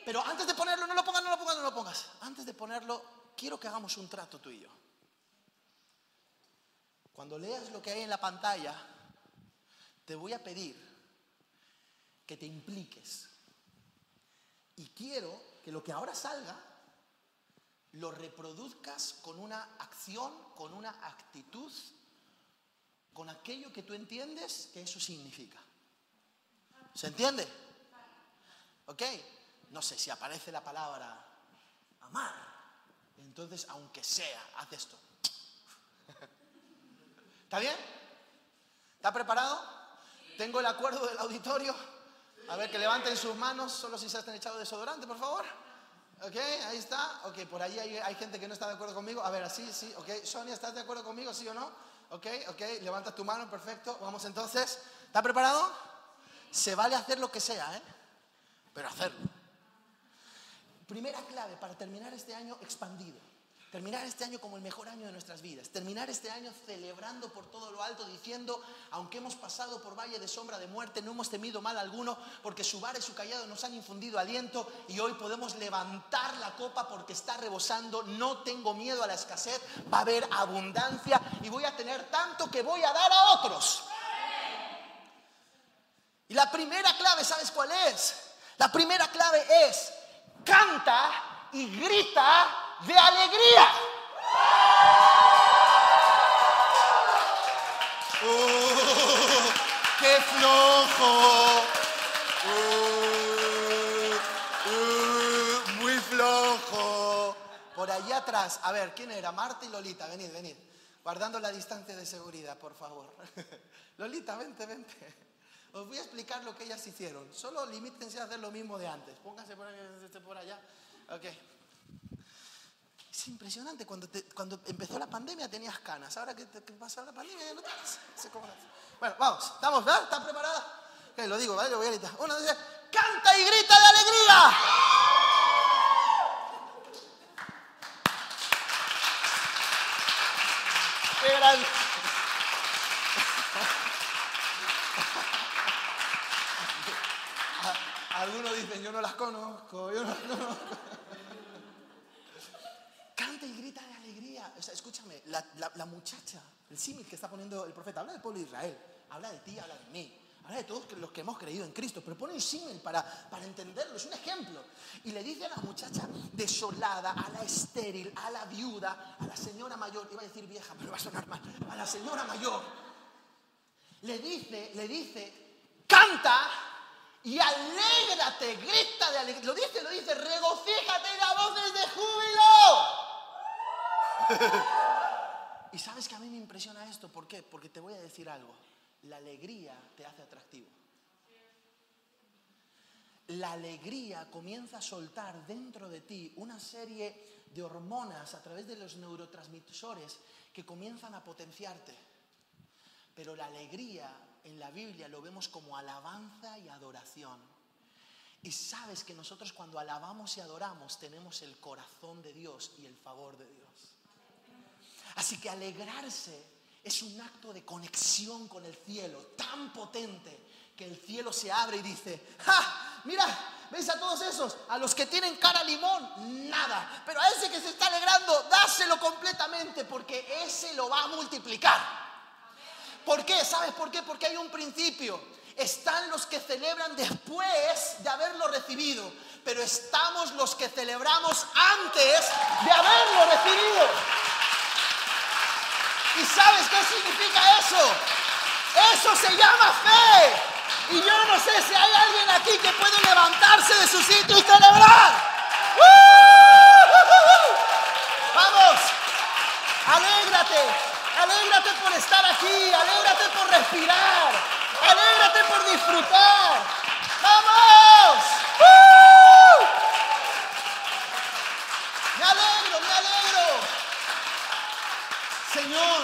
Pero 0.06 0.24
antes 0.24 0.46
de 0.46 0.54
ponerlo, 0.54 0.86
no 0.86 0.94
lo 0.94 1.04
pongas, 1.04 1.24
no 1.24 1.32
lo 1.32 1.38
pongas, 1.38 1.58
no 1.58 1.64
lo 1.64 1.74
pongas. 1.74 2.10
Antes 2.22 2.46
de 2.46 2.54
ponerlo, 2.54 3.04
quiero 3.36 3.60
que 3.60 3.68
hagamos 3.68 3.98
un 3.98 4.08
trato 4.08 4.40
tú 4.40 4.50
y 4.50 4.60
yo. 4.60 4.70
Cuando 7.12 7.40
leas 7.40 7.72
lo 7.72 7.82
que 7.82 7.92
hay 7.92 8.02
en 8.02 8.10
la 8.10 8.20
pantalla, 8.20 8.76
te 10.06 10.16
voy 10.16 10.34
a 10.34 10.44
pedir 10.44 10.76
que 12.26 12.38
te 12.38 12.46
impliques. 12.46 13.30
Y 14.76 14.90
quiero 14.90 15.56
que 15.64 15.72
lo 15.72 15.84
que 15.84 15.92
ahora 15.92 16.14
salga 16.14 16.56
lo 17.96 18.12
reproduzcas 18.12 19.16
con 19.22 19.40
una 19.40 19.64
acción, 19.80 20.32
con 20.56 20.74
una 20.74 20.90
actitud 20.90 21.72
con 23.16 23.30
aquello 23.30 23.72
que 23.72 23.82
tú 23.82 23.94
entiendes 23.94 24.70
que 24.74 24.82
eso 24.82 25.00
significa. 25.00 25.58
¿Se 26.94 27.08
entiende? 27.08 27.48
¿Ok? 28.88 29.02
No 29.72 29.82
sé 29.82 29.98
si 29.98 30.10
aparece 30.10 30.52
la 30.52 30.62
palabra 30.62 31.18
amar. 32.02 32.34
Entonces, 33.18 33.66
aunque 33.70 34.04
sea, 34.04 34.44
haz 34.58 34.74
esto. 34.74 34.98
¿Está 37.44 37.60
bien? 37.60 37.76
¿Está 38.98 39.14
preparado? 39.14 39.62
Tengo 40.38 40.60
el 40.60 40.66
acuerdo 40.66 41.08
del 41.08 41.18
auditorio. 41.20 41.74
A 42.50 42.58
ver, 42.58 42.70
que 42.70 42.78
levanten 42.78 43.16
sus 43.16 43.36
manos, 43.36 43.72
solo 43.72 43.98
si 43.98 44.10
se 44.10 44.18
han 44.18 44.36
echado 44.36 44.60
desodorante, 44.60 45.08
por 45.08 45.18
favor. 45.18 45.46
¿Ok? 46.22 46.36
Ahí 46.68 46.78
está. 46.78 47.22
Ok, 47.26 47.46
por 47.50 47.62
ahí 47.62 47.78
hay, 47.80 48.16
gente 48.16 48.40
que 48.40 48.48
no 48.48 48.54
está 48.54 48.68
de 48.68 48.74
acuerdo 48.74 48.96
conmigo. 48.96 49.22
A 49.22 49.30
ver, 49.30 49.44
así, 49.44 49.72
sí. 49.72 49.94
¿Ok? 49.98 50.24
Sonia, 50.24 50.54
¿estás 50.54 50.74
de 50.74 50.82
acuerdo 50.82 51.04
conmigo, 51.04 51.34
sí 51.34 51.48
o 51.48 51.54
no? 51.54 51.70
Ok, 52.12 52.28
ok, 52.50 52.62
levanta 52.82 53.14
tu 53.14 53.24
mano, 53.24 53.50
perfecto. 53.50 53.98
Vamos 54.02 54.24
entonces. 54.26 54.80
¿Está 55.06 55.22
preparado? 55.22 55.72
Se 56.52 56.76
vale 56.76 56.96
hacer 56.96 57.20
lo 57.20 57.32
que 57.32 57.40
sea, 57.40 57.76
¿eh? 57.76 57.82
Pero 58.74 58.88
hacerlo. 58.88 59.20
Primera 60.88 61.20
clave 61.22 61.56
para 61.58 61.76
terminar 61.76 62.14
este 62.14 62.36
año 62.36 62.58
expandido. 62.62 63.20
Terminar 63.76 64.06
este 64.06 64.24
año 64.24 64.40
como 64.40 64.56
el 64.56 64.64
mejor 64.64 64.88
año 64.88 65.06
de 65.06 65.12
nuestras 65.12 65.42
vidas. 65.42 65.68
Terminar 65.68 66.10
este 66.10 66.32
año 66.32 66.50
celebrando 66.66 67.28
por 67.28 67.52
todo 67.52 67.72
lo 67.72 67.84
alto, 67.84 68.06
diciendo, 68.06 68.64
aunque 68.92 69.18
hemos 69.18 69.36
pasado 69.36 69.82
por 69.82 70.00
valle 70.00 70.18
de 70.18 70.30
sombra 70.30 70.58
de 70.58 70.68
muerte, 70.68 71.02
no 71.02 71.12
hemos 71.12 71.30
temido 71.30 71.62
mal 71.62 71.78
alguno, 71.78 72.18
porque 72.42 72.64
su 72.64 72.80
vara 72.80 73.00
y 73.00 73.02
su 73.02 73.14
callado 73.14 73.46
nos 73.48 73.66
han 73.66 73.74
infundido 73.74 74.18
aliento 74.18 74.66
y 74.88 74.98
hoy 75.02 75.12
podemos 75.16 75.56
levantar 75.56 76.38
la 76.38 76.56
copa 76.56 76.88
porque 76.88 77.12
está 77.12 77.36
rebosando. 77.36 78.04
No 78.04 78.44
tengo 78.44 78.74
miedo 78.74 79.04
a 79.04 79.08
la 79.08 79.16
escasez, 79.16 79.60
va 79.94 79.98
a 79.98 80.02
haber 80.04 80.26
abundancia 80.32 81.20
y 81.44 81.50
voy 81.50 81.66
a 81.66 81.76
tener 81.76 82.10
tanto 82.10 82.50
que 82.50 82.62
voy 82.62 82.82
a 82.82 82.94
dar 82.94 83.12
a 83.12 83.32
otros. 83.34 83.84
Y 86.30 86.34
la 86.34 86.50
primera 86.50 86.96
clave, 86.96 87.26
¿sabes 87.26 87.52
cuál 87.52 87.74
es? 87.90 88.16
La 88.56 88.72
primera 88.72 89.12
clave 89.12 89.46
es 89.68 89.92
canta 90.46 91.50
y 91.52 91.78
grita 91.78 92.65
de 92.82 92.98
alegría. 92.98 93.68
¡Uh! 98.22 98.66
¡Qué 100.00 100.22
flojo! 100.22 101.62
¡Uh! 102.46 102.56
¡Uh! 104.70 105.82
muy 105.82 105.98
flojo. 106.00 107.36
Por 107.76 107.92
allá 107.92 108.18
atrás, 108.18 108.60
a 108.64 108.72
ver, 108.72 108.94
¿quién 108.94 109.12
era? 109.12 109.32
Marta 109.32 109.66
y 109.66 109.70
Lolita, 109.70 110.08
venid, 110.08 110.32
venid. 110.32 110.56
Guardando 111.04 111.40
la 111.40 111.52
distancia 111.52 111.96
de 111.96 112.06
seguridad, 112.06 112.58
por 112.58 112.74
favor. 112.74 113.14
Lolita, 113.98 114.36
vente, 114.38 114.66
vente. 114.66 115.16
Os 115.74 115.88
voy 115.88 115.98
a 115.98 116.02
explicar 116.02 116.44
lo 116.44 116.56
que 116.56 116.64
ellas 116.64 116.86
hicieron. 116.88 117.34
Solo 117.34 117.66
limítense 117.66 118.20
a 118.20 118.24
hacer 118.24 118.40
lo 118.40 118.50
mismo 118.50 118.78
de 118.78 118.88
antes. 118.88 119.16
Pónganse 119.18 119.56
por, 119.56 119.68
por 120.24 120.38
allá. 120.38 120.60
Ok. 121.10 121.26
Es 123.16 123.28
impresionante, 123.30 123.86
cuando, 123.86 124.10
cuando 124.34 124.60
empezó 124.66 125.00
la 125.00 125.08
pandemia 125.08 125.50
tenías 125.50 125.80
canas, 125.80 126.18
ahora 126.18 126.36
que, 126.36 126.46
pasa 126.46 127.06
la 127.06 127.14
pandemia 127.14 127.46
ya 127.46 127.54
no 127.54 127.62
tienes. 127.62 127.98
Bueno, 129.00 129.16
vamos, 129.18 129.54
¿estamos? 129.56 129.86
¿verdad? 129.86 130.04
¿Están 130.04 130.26
preparadas? 130.26 130.64
lo 131.16 131.38
digo, 131.38 131.56
¿vale? 131.56 131.70
Lo 131.70 131.78
voy 131.78 131.88
a 131.88 131.92
gritar. 131.92 132.12
Uno 132.20 132.38
dice, 132.38 132.54
canta 132.92 133.38
y 133.38 133.46
grita 133.46 133.80
de 133.80 133.86
alegría. 133.86 134.58
Qué. 141.22 141.32
Algunos 148.16 148.56
dicen, 148.58 148.84
yo 148.84 148.92
no 148.92 149.00
las 149.00 149.14
conozco, 149.14 149.94
yo 149.94 150.04
no 150.04 150.10
las 150.10 150.18
conozco. 150.18 150.76
Y 153.46 153.54
grita 153.62 153.82
de 153.82 153.94
alegría. 153.94 154.54
Escúchame, 154.58 155.22
la, 155.28 155.86
muchacha, 155.86 156.42
el 156.70 156.78
símil 156.78 157.06
que 157.06 157.16
está 157.16 157.30
poniendo 157.30 157.64
el 157.66 157.74
profeta, 157.74 158.00
habla 158.00 158.14
del 158.14 158.22
pueblo 158.22 158.40
de 158.40 158.46
Israel, 158.46 158.78
habla 159.12 159.32
de 159.32 159.40
ti, 159.40 159.60
habla 159.60 159.76
de 159.76 159.86
mí, 159.92 160.18
habla 160.46 160.58
de 160.58 160.64
todos 160.64 160.92
los 160.94 161.12
que 161.12 161.22
hemos 161.22 161.38
creído 161.38 161.64
en 161.64 161.72
Cristo, 161.72 162.02
pero 162.04 162.18
pone 162.18 162.34
un 162.34 162.42
símil 162.42 162.80
para, 162.82 163.04
para 163.04 163.46
entenderlo, 163.46 163.98
es 163.98 164.06
un 164.06 164.14
ejemplo. 164.14 164.64
Y 165.04 165.12
le 165.12 165.22
dice 165.22 165.46
a 165.46 165.50
la 165.50 165.58
muchacha 165.58 166.08
desolada, 166.34 167.12
a 167.12 167.30
la 167.30 167.44
estéril, 167.44 168.12
a 168.16 168.32
la 168.32 168.46
viuda, 168.46 169.18
a 169.20 169.28
la 169.28 169.38
señora 169.38 169.78
mayor, 169.78 170.08
iba 170.12 170.22
a 170.22 170.26
decir 170.26 170.48
vieja, 170.48 170.74
pero 170.80 170.90
va 170.90 170.98
a 170.98 171.00
sonar 171.00 171.28
mal, 171.28 171.42
a 171.70 171.76
la 171.76 171.86
señora 171.86 172.24
mayor, 172.24 172.64
le 174.02 174.18
dice, 174.20 174.72
le 174.74 174.88
dice, 174.88 175.34
canta 175.88 176.50
y 177.24 177.40
alégrate, 177.40 178.56
grita 178.56 179.12
de 179.12 179.18
alegría. 179.20 179.46
Lo 179.46 179.54
dice, 179.54 179.84
lo 179.84 179.90
dice, 179.90 180.14
regocíjate 180.14 181.10
y 181.16 181.20
da 181.20 181.34
voces 181.34 181.74
de 181.74 181.88
júbilo. 181.90 183.05
Y 185.72 185.78
sabes 185.80 186.08
que 186.08 186.16
a 186.16 186.20
mí 186.20 186.30
me 186.30 186.38
impresiona 186.38 186.90
esto, 186.90 187.10
¿por 187.10 187.28
qué? 187.28 187.44
Porque 187.44 187.70
te 187.70 187.80
voy 187.80 187.94
a 187.94 188.02
decir 188.02 188.30
algo. 188.30 188.54
La 189.04 189.18
alegría 189.18 189.76
te 189.96 190.06
hace 190.06 190.24
atractivo. 190.24 190.68
La 193.28 193.54
alegría 193.54 194.30
comienza 194.30 194.78
a 194.78 194.82
soltar 194.82 195.48
dentro 195.48 195.90
de 195.90 196.02
ti 196.02 196.32
una 196.36 196.60
serie 196.60 197.44
de 197.54 197.64
hormonas 197.64 198.36
a 198.36 198.42
través 198.42 198.68
de 198.68 198.76
los 198.76 198.98
neurotransmisores 198.98 200.20
que 200.54 200.66
comienzan 200.66 201.16
a 201.16 201.24
potenciarte. 201.24 201.96
Pero 203.16 203.36
la 203.36 203.48
alegría 203.48 204.12
en 204.44 204.60
la 204.60 204.70
Biblia 204.70 205.08
lo 205.08 205.22
vemos 205.22 205.48
como 205.48 205.76
alabanza 205.76 206.60
y 206.60 206.70
adoración. 206.70 207.40
Y 208.44 208.52
sabes 208.52 209.04
que 209.04 209.16
nosotros 209.16 209.54
cuando 209.54 209.80
alabamos 209.80 210.38
y 210.38 210.42
adoramos 210.42 211.00
tenemos 211.00 211.42
el 211.42 211.58
corazón 211.60 212.22
de 212.22 212.32
Dios 212.32 212.74
y 212.78 212.86
el 212.86 212.96
favor 212.96 213.36
de 213.38 213.48
Dios. 213.48 213.95
Así 215.16 215.38
que 215.38 215.50
alegrarse 215.50 216.56
es 216.84 217.02
un 217.02 217.20
acto 217.20 217.52
de 217.52 217.66
conexión 217.66 218.48
con 218.48 218.64
el 218.66 218.76
cielo 218.86 219.20
tan 219.38 219.74
potente 219.74 220.46
que 220.76 220.86
el 220.86 221.02
cielo 221.06 221.32
se 221.32 221.52
abre 221.52 221.78
y 221.78 221.82
dice, 221.82 222.36
¡ja! 222.46 223.02
Mira, 223.06 223.26
¿ves 223.72 223.90
a 223.90 224.00
todos 224.00 224.22
esos? 224.22 224.58
A 224.70 224.78
los 224.78 224.94
que 224.94 225.06
tienen 225.06 225.38
cara 225.38 225.64
limón, 225.64 226.50
nada. 226.50 227.04
Pero 227.06 227.22
a 227.22 227.30
ese 227.30 227.50
que 227.50 227.62
se 227.62 227.70
está 227.70 227.88
alegrando, 227.88 228.44
dáselo 228.50 229.00
completamente 229.00 229.86
porque 229.86 230.44
ese 230.44 230.74
lo 230.74 230.90
va 230.90 231.04
a 231.04 231.08
multiplicar. 231.08 231.80
¿Por 233.06 233.24
qué? 233.26 233.46
¿Sabes 233.46 233.74
por 233.74 233.90
qué? 233.90 234.04
Porque 234.04 234.26
hay 234.26 234.36
un 234.36 234.50
principio. 234.50 235.22
Están 235.56 236.10
los 236.10 236.26
que 236.26 236.40
celebran 236.40 236.96
después 236.96 238.04
de 238.04 238.10
haberlo 238.10 238.48
recibido, 238.50 239.10
pero 239.46 239.62
estamos 239.62 240.34
los 240.34 240.54
que 240.56 240.68
celebramos 240.68 241.46
antes 241.54 242.26
de 242.66 242.72
haberlo 242.72 243.26
recibido. 243.32 244.35
¿Y 246.18 246.26
sabes 246.26 246.68
qué 246.70 246.84
significa 246.94 247.42
eso? 247.60 247.94
Eso 248.94 249.16
se 249.16 249.36
llama 249.36 249.74
fe. 249.84 250.96
Y 250.96 251.02
yo 251.02 251.26
no 251.26 251.40
sé 251.40 251.62
si 251.68 251.76
hay 251.76 251.94
alguien 251.94 252.30
aquí 252.30 252.58
que 252.58 252.72
puede 252.74 253.02
levantarse 253.02 253.74
de 253.76 253.88
su 253.88 254.02
sitio 254.02 254.38
y 254.38 254.42
celebrar. 254.42 255.12
Vamos, 258.34 258.80
alégrate, 259.88 260.96
Alégrate 261.22 261.72
por 261.82 261.94
estar 261.94 262.26
aquí, 262.26 262.74
alégrate 262.74 263.30
por 263.30 263.50
respirar, 263.50 264.32
alégrate 264.82 265.44
por 265.46 265.66
disfrutar. 265.72 266.60
¡Vamos! 267.22 268.24
Me 272.18 272.26
alegro, 272.26 272.80
me 272.82 272.94
alegro. 272.94 273.25
Señor, 275.56 276.02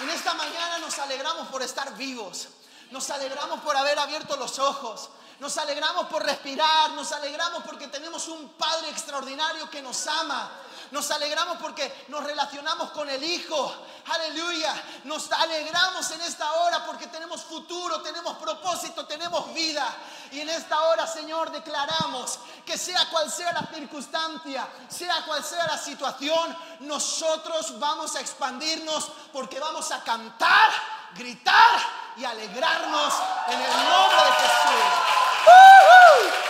en 0.00 0.08
esta 0.08 0.32
mañana 0.32 0.78
nos 0.78 0.98
alegramos 0.98 1.48
por 1.48 1.62
estar 1.62 1.94
vivos. 1.94 2.48
Nos 2.90 3.10
alegramos 3.10 3.60
por 3.60 3.76
haber 3.76 3.98
abierto 3.98 4.34
los 4.38 4.58
ojos. 4.58 5.10
Nos 5.40 5.58
alegramos 5.58 6.06
por 6.06 6.24
respirar. 6.24 6.92
Nos 6.92 7.12
alegramos 7.12 7.64
porque 7.64 7.88
tenemos 7.88 8.28
un 8.28 8.48
Padre 8.54 8.88
extraordinario 8.88 9.68
que 9.68 9.82
nos 9.82 10.06
ama 10.06 10.50
nos 10.90 11.10
alegramos 11.10 11.58
porque 11.58 12.06
nos 12.08 12.24
relacionamos 12.24 12.90
con 12.90 13.08
el 13.08 13.22
Hijo. 13.22 13.74
Aleluya. 14.06 14.72
Nos 15.04 15.30
alegramos 15.32 16.10
en 16.12 16.20
esta 16.22 16.50
hora 16.52 16.86
porque 16.86 17.06
tenemos 17.08 17.42
futuro, 17.42 18.00
tenemos 18.00 18.36
propósito, 18.38 19.06
tenemos 19.06 19.52
vida. 19.52 19.86
Y 20.30 20.40
en 20.40 20.48
esta 20.48 20.80
hora, 20.82 21.06
Señor, 21.06 21.50
declaramos 21.50 22.38
que 22.64 22.78
sea 22.78 23.08
cual 23.10 23.30
sea 23.30 23.52
la 23.52 23.66
circunstancia, 23.66 24.66
sea 24.88 25.24
cual 25.26 25.44
sea 25.44 25.66
la 25.66 25.78
situación, 25.78 26.56
nosotros 26.80 27.78
vamos 27.78 28.14
a 28.16 28.20
expandirnos 28.20 29.10
porque 29.32 29.60
vamos 29.60 29.90
a 29.90 30.02
cantar, 30.02 30.70
gritar 31.14 31.80
y 32.16 32.24
alegrarnos 32.24 33.14
en 33.48 33.60
el 33.60 33.70
nombre 33.70 34.24
de 34.24 34.32
Jesús. 34.32 35.28
Jesús. 35.44 36.47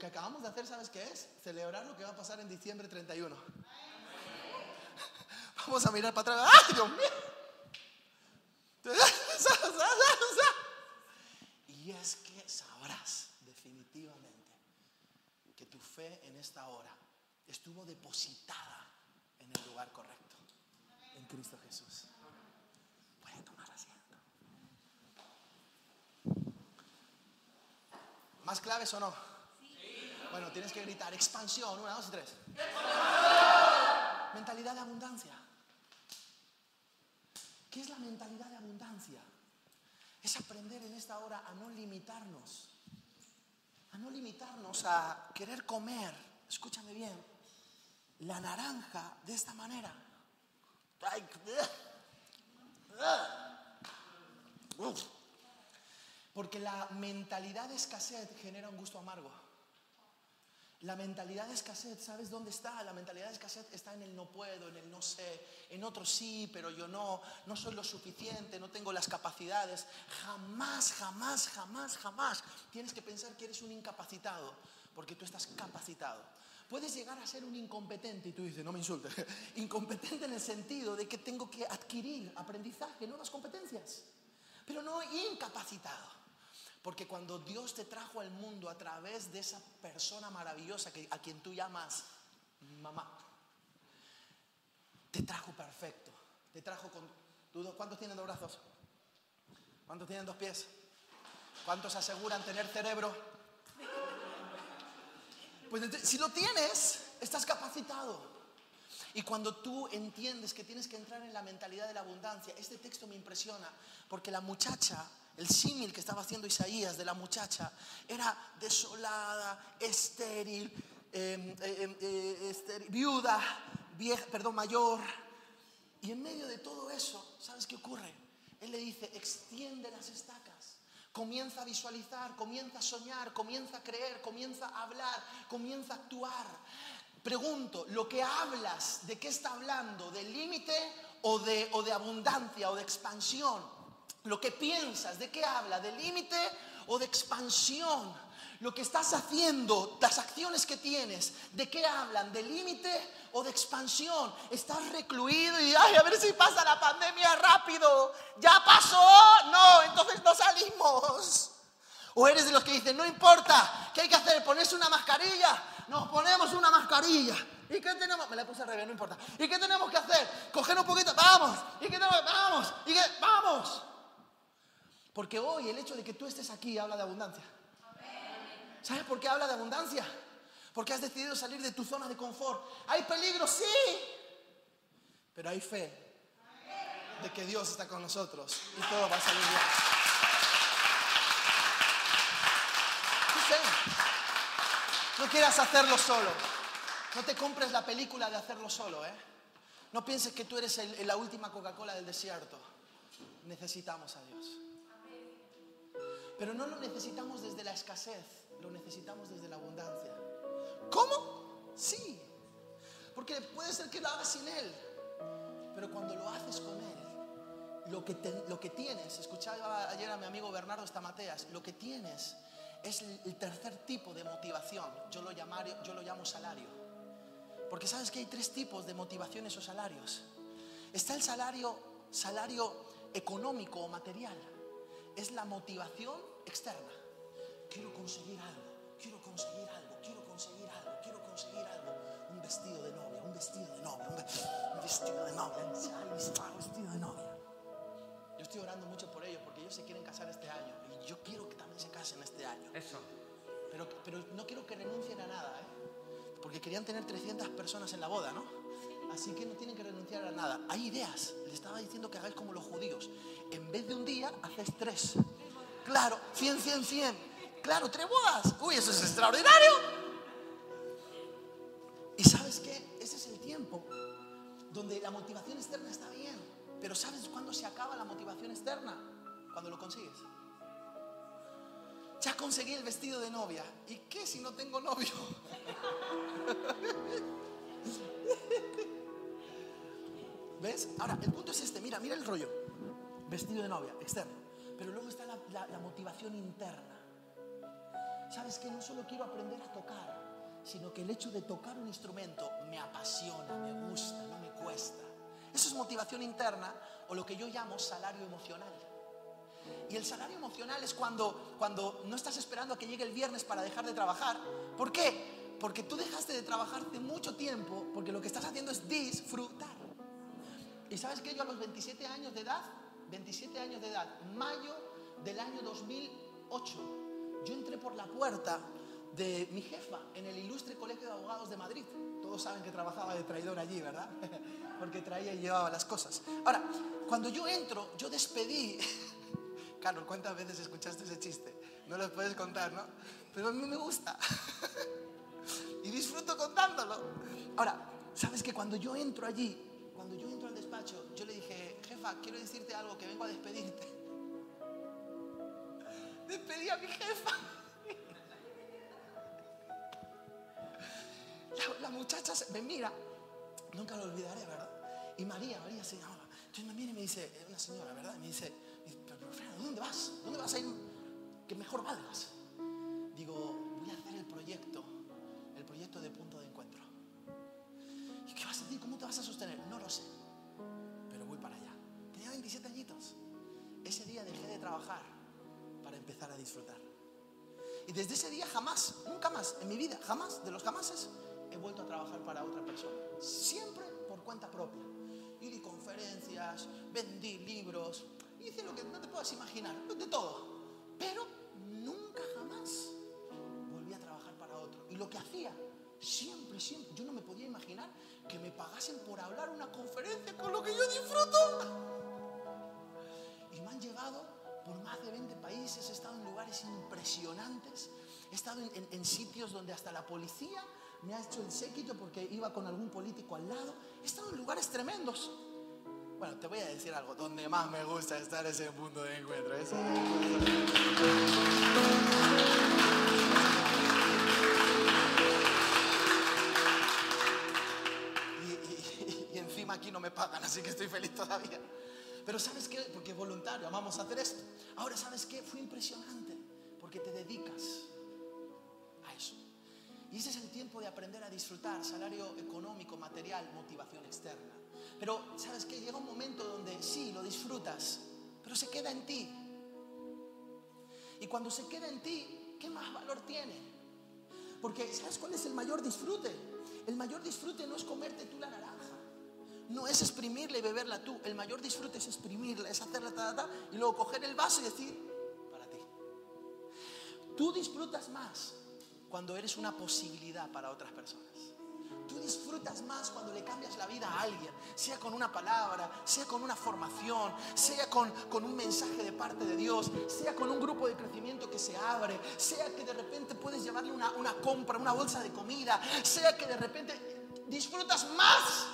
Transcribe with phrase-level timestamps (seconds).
[0.00, 1.28] Que acabamos de hacer, ¿sabes qué es?
[1.44, 3.36] Celebrar lo que va a pasar en diciembre 31.
[5.66, 6.50] Vamos a mirar para atrás.
[6.52, 7.10] ¡Ay, Dios mío!
[11.68, 14.52] Y es que sabrás definitivamente
[15.56, 16.94] que tu fe en esta hora
[17.48, 18.86] estuvo depositada
[19.38, 20.36] en el lugar correcto,
[21.16, 22.04] en Cristo Jesús.
[23.46, 24.16] Tomar asiento.
[28.44, 29.29] ¿Más claves o no?
[30.30, 32.34] Bueno, tienes que gritar expansión, una, dos y tres.
[34.34, 35.32] Mentalidad de abundancia.
[37.70, 39.20] ¿Qué es la mentalidad de abundancia?
[40.22, 42.68] Es aprender en esta hora a no limitarnos,
[43.92, 46.14] a no limitarnos a querer comer,
[46.48, 47.24] escúchame bien,
[48.20, 49.92] la naranja de esta manera.
[56.34, 59.49] Porque la mentalidad de escasez genera un gusto amargo.
[60.82, 62.82] La mentalidad de escasez, ¿sabes dónde está?
[62.84, 66.06] La mentalidad de escasez está en el no puedo, en el no sé, en otro
[66.06, 69.84] sí, pero yo no, no soy lo suficiente, no tengo las capacidades.
[70.22, 74.54] Jamás, jamás, jamás, jamás tienes que pensar que eres un incapacitado,
[74.94, 76.22] porque tú estás capacitado.
[76.70, 79.12] Puedes llegar a ser un incompetente y tú dices, no me insultes,
[79.56, 84.04] incompetente en el sentido de que tengo que adquirir aprendizaje, nuevas competencias,
[84.64, 86.19] pero no incapacitado.
[86.82, 91.18] Porque cuando Dios te trajo al mundo a través de esa persona maravillosa que, a
[91.18, 92.04] quien tú llamas
[92.80, 93.08] mamá,
[95.10, 96.10] te trajo perfecto.
[96.52, 97.72] Te trajo con...
[97.76, 98.58] ¿Cuántos tienen dos brazos?
[99.86, 100.66] ¿Cuántos tienen dos pies?
[101.64, 103.14] ¿Cuántos aseguran tener cerebro?
[105.68, 108.20] Pues si lo tienes, estás capacitado.
[109.14, 112.78] Y cuando tú entiendes que tienes que entrar en la mentalidad de la abundancia, este
[112.78, 113.70] texto me impresiona,
[114.08, 115.04] porque la muchacha
[115.40, 117.72] el símil que estaba haciendo Isaías de la muchacha
[118.06, 120.70] era desolada, estéril,
[121.10, 123.40] em, em, eh, viuda,
[123.96, 125.00] vieja, perdón, mayor.
[126.02, 128.12] Y en medio de todo eso, ¿sabes qué ocurre?
[128.60, 130.76] Él le dice, extiende las estacas.
[131.10, 136.46] Comienza a visualizar, comienza a soñar, comienza a creer, comienza a hablar, comienza a actuar.
[137.22, 140.10] Pregunto, ¿lo que hablas, de qué está hablando?
[140.10, 140.76] ¿De límite
[141.22, 143.79] o de abundancia o de expansión?
[144.24, 146.38] Lo que piensas, de qué habla, de límite
[146.86, 148.30] o de expansión.
[148.60, 152.30] Lo que estás haciendo, las acciones que tienes, ¿de qué hablan?
[152.30, 154.34] ¿De límite o de expansión?
[154.50, 158.12] Estás recluido y, ay, a ver si pasa la pandemia rápido.
[158.38, 159.00] ¿Ya pasó?
[159.50, 161.52] No, entonces no salimos.
[162.14, 164.44] O eres de los que dicen, no importa, ¿qué hay que hacer?
[164.44, 165.62] ¿Ponerse una mascarilla?
[165.88, 167.36] Nos ponemos una mascarilla.
[167.70, 168.28] ¿Y qué tenemos?
[168.28, 169.16] Me la puse al revés, no importa.
[169.38, 170.50] ¿Y qué tenemos que hacer?
[170.52, 171.56] Coger un poquito, vamos.
[171.80, 172.24] ¿Y qué tenemos?
[172.24, 172.74] Vamos.
[172.84, 173.02] ¿Y qué?
[173.20, 173.82] Vamos.
[175.12, 177.42] Porque hoy el hecho de que tú estés aquí habla de abundancia.
[178.82, 180.06] ¿Sabes por qué habla de abundancia?
[180.72, 182.62] Porque has decidido salir de tu zona de confort.
[182.86, 183.64] Hay peligro, sí,
[185.34, 185.92] pero hay fe
[187.22, 189.90] de que Dios está con nosotros y todo va a salir bien.
[195.20, 196.30] No quieras hacerlo solo.
[197.14, 199.12] No te compres la película de hacerlo solo, ¿eh?
[199.92, 202.56] No pienses que tú eres la última Coca-Cola del desierto.
[203.44, 204.69] Necesitamos a Dios.
[206.40, 208.24] Pero no lo necesitamos desde la escasez,
[208.62, 210.16] lo necesitamos desde la abundancia.
[210.90, 211.74] ¿Cómo?
[211.76, 212.18] Sí.
[213.14, 214.74] Porque puede ser que lo hagas sin Él,
[215.74, 218.16] pero cuando lo haces con Él, lo que,
[218.48, 222.34] lo que tienes, escuchaba ayer a mi amigo Bernardo Stamateas, lo que tienes
[222.82, 226.68] es el, tercer tipo de motivación, yo lo, yo lo llamo salario.
[227.68, 230.22] Porque sabes que hay tres tipos de motivaciones o salarios.
[230.90, 231.76] Está el salario,
[232.10, 234.38] salario económico o material.
[235.14, 236.92] Es la motivación externa.
[237.70, 238.62] Quiero conseguir algo,
[239.00, 241.92] quiero conseguir algo, quiero conseguir algo, quiero conseguir algo.
[242.30, 245.72] Un vestido de novia, un vestido de novia, un, vestido de novia, un
[246.56, 247.26] vestido de novia.
[248.36, 251.22] Yo estoy orando mucho por ellos porque ellos se quieren casar este año y yo
[251.22, 252.70] quiero que también se casen este año.
[252.74, 252.98] Eso.
[253.70, 255.70] Pero, pero no quiero que renuncien a nada, ¿eh?
[256.42, 258.44] porque querían tener 300 personas en la boda, ¿no?
[259.12, 260.60] Así que no tienen que renunciar a nada.
[260.68, 261.34] Hay ideas.
[261.44, 263.10] Les estaba diciendo que hagáis como los judíos.
[263.50, 265.16] En vez de un día, hacéis tres.
[265.84, 267.16] Claro, 100, 100, 100.
[267.62, 268.54] Claro, tres bodas.
[268.60, 269.70] Uy, eso es extraordinario.
[272.16, 272.96] Y sabes qué?
[273.00, 273.84] Ese es el tiempo
[274.72, 276.38] donde la motivación externa está bien.
[276.80, 278.96] Pero ¿sabes cuándo se acaba la motivación externa?
[279.52, 280.16] Cuando lo consigues.
[282.20, 283.64] Ya conseguí el vestido de novia.
[283.88, 285.08] ¿Y qué si no tengo novio?
[290.60, 290.88] ¿Ves?
[290.98, 291.80] Ahora, el punto es este.
[291.80, 292.48] Mira, mira el rollo.
[293.28, 294.39] Vestido de novia, externo.
[294.80, 296.96] Pero luego está la, motivación interna.
[298.30, 301.86] ¿Sabes que No solo quiero aprender a tocar, sino que el hecho de tocar un
[301.86, 305.04] instrumento me apasiona, me gusta, no me cuesta.
[305.52, 306.72] Eso es motivación interna
[307.10, 308.72] o lo que yo llamo salario emocional.
[309.90, 313.44] Y el salario emocional es cuando, cuando no estás esperando a que llegue el viernes
[313.44, 314.38] para dejar de trabajar.
[314.78, 315.58] ¿Por qué?
[315.60, 319.76] Porque tú dejaste de trabajar hace mucho tiempo, porque lo que estás haciendo es disfrutar.
[320.88, 322.62] ¿Y sabes que yo a los 27 años de edad,
[323.10, 324.74] 27 años de edad, mayo
[325.24, 328.60] del año 2008, yo entré por la puerta
[329.16, 331.84] de mi jefa en el ilustre Colegio de Abogados de Madrid.
[332.22, 334.08] Todos saben que trabajaba de traidor allí, ¿verdad?
[334.78, 336.22] Porque traía y llevaba las cosas.
[336.44, 336.62] Ahora,
[337.08, 338.78] cuando yo entro, yo despedí.
[339.80, 341.52] Carlos, ¿cuántas veces escuchaste ese chiste?
[341.88, 342.82] No lo puedes contar, ¿no?
[343.34, 344.16] Pero a mí me gusta.
[345.84, 346.96] y disfruto contándolo.
[347.56, 349.56] Ahora, ¿sabes que cuando yo entro allí,
[349.94, 351.69] cuando yo entro al despacho, yo le dije,
[352.22, 353.86] quiero decirte algo que vengo a despedirte.
[356.26, 357.30] Despedí a mi jefa.
[361.58, 362.90] La, la muchacha se- me mira,
[363.74, 364.70] nunca lo olvidaré, ¿verdad?
[365.18, 366.24] Y María, María se llamaba.
[366.46, 368.14] Entonces me mira y me dice, una señora, ¿verdad?
[368.16, 368.52] Y me dice,
[369.04, 370.12] pero, pero, Fernando, ¿dónde vas?
[370.24, 370.66] ¿Dónde vas a ir?
[371.46, 372.28] Que mejor valgas.
[373.16, 374.82] Digo, voy a hacer el proyecto,
[375.56, 376.80] el proyecto de punto de encuentro.
[378.28, 378.80] ¿Y qué vas a decir?
[378.80, 379.58] ¿Cómo te vas a sostener?
[379.68, 380.02] No lo sé,
[382.40, 383.16] 27 añitos.
[383.84, 385.02] Ese día dejé de trabajar
[385.84, 386.80] para empezar a disfrutar.
[387.86, 391.10] Y desde ese día jamás, nunca más, en mi vida, jamás, de los jamases,
[391.50, 392.96] he vuelto a trabajar para otra persona.
[393.20, 394.80] Siempre por cuenta propia.
[395.42, 398.06] Y di conferencias, vendí libros,
[398.42, 400.96] hice lo que no te puedas imaginar, de todo.
[400.98, 401.26] Pero
[401.58, 402.88] nunca jamás
[403.70, 404.86] volví a trabajar para otro.
[404.88, 405.54] Y lo que hacía,
[406.00, 407.90] siempre, siempre, yo no me podía imaginar
[408.26, 412.09] que me pagasen por hablar una conferencia con lo que yo disfruto.
[413.62, 414.22] Me han llevado
[414.64, 417.90] por más de 20 países, he estado en lugares impresionantes,
[418.30, 420.62] he estado en, en- en sitios donde hasta la policía
[421.02, 424.36] me ha hecho el séquito porque iba con algún político al lado, he estado en
[424.36, 425.30] lugares tremendos.
[426.18, 429.16] Bueno, te voy a decir algo, donde más me gusta estar es en punto de
[429.18, 429.54] encuentro.
[438.46, 441.60] Y, y- y encima aquí no me pagan, así que estoy feliz todavía.
[442.24, 442.80] Pero ¿sabes qué?
[442.92, 444.42] Porque voluntario, vamos a hacer esto.
[444.76, 445.42] Ahora, ¿sabes qué?
[445.42, 446.36] Fue impresionante,
[446.80, 447.62] porque te dedicas
[449.06, 449.34] a eso.
[450.12, 454.54] Y ese es el tiempo de aprender a disfrutar, salario económico, material, motivación externa.
[454.98, 455.80] Pero, ¿sabes qué?
[455.80, 458.00] Llega un momento donde sí, lo disfrutas,
[458.42, 459.30] pero se queda en ti.
[461.20, 463.58] Y cuando se queda en ti, ¿qué más valor tiene?
[464.60, 466.30] Porque ¿sabes cuál es el mayor disfrute?
[466.86, 468.69] El mayor disfrute no es comerte tú la naranja.
[469.70, 471.20] No es exprimirla y beberla tú.
[471.24, 474.64] El mayor disfrute es exprimirla, es hacerla ta, ta, y luego coger el vaso y
[474.64, 475.10] decir,
[475.50, 475.78] para ti.
[477.36, 478.54] Tú disfrutas más
[479.08, 481.24] cuando eres una posibilidad para otras personas.
[482.08, 486.24] Tú disfrutas más cuando le cambias la vida a alguien, sea con una palabra, sea
[486.24, 490.60] con una formación, sea con, con un mensaje de parte de Dios, sea con un
[490.60, 494.78] grupo de crecimiento que se abre, sea que de repente puedes llevarle una, una compra,
[494.78, 498.66] una bolsa de comida, sea que de repente disfrutas más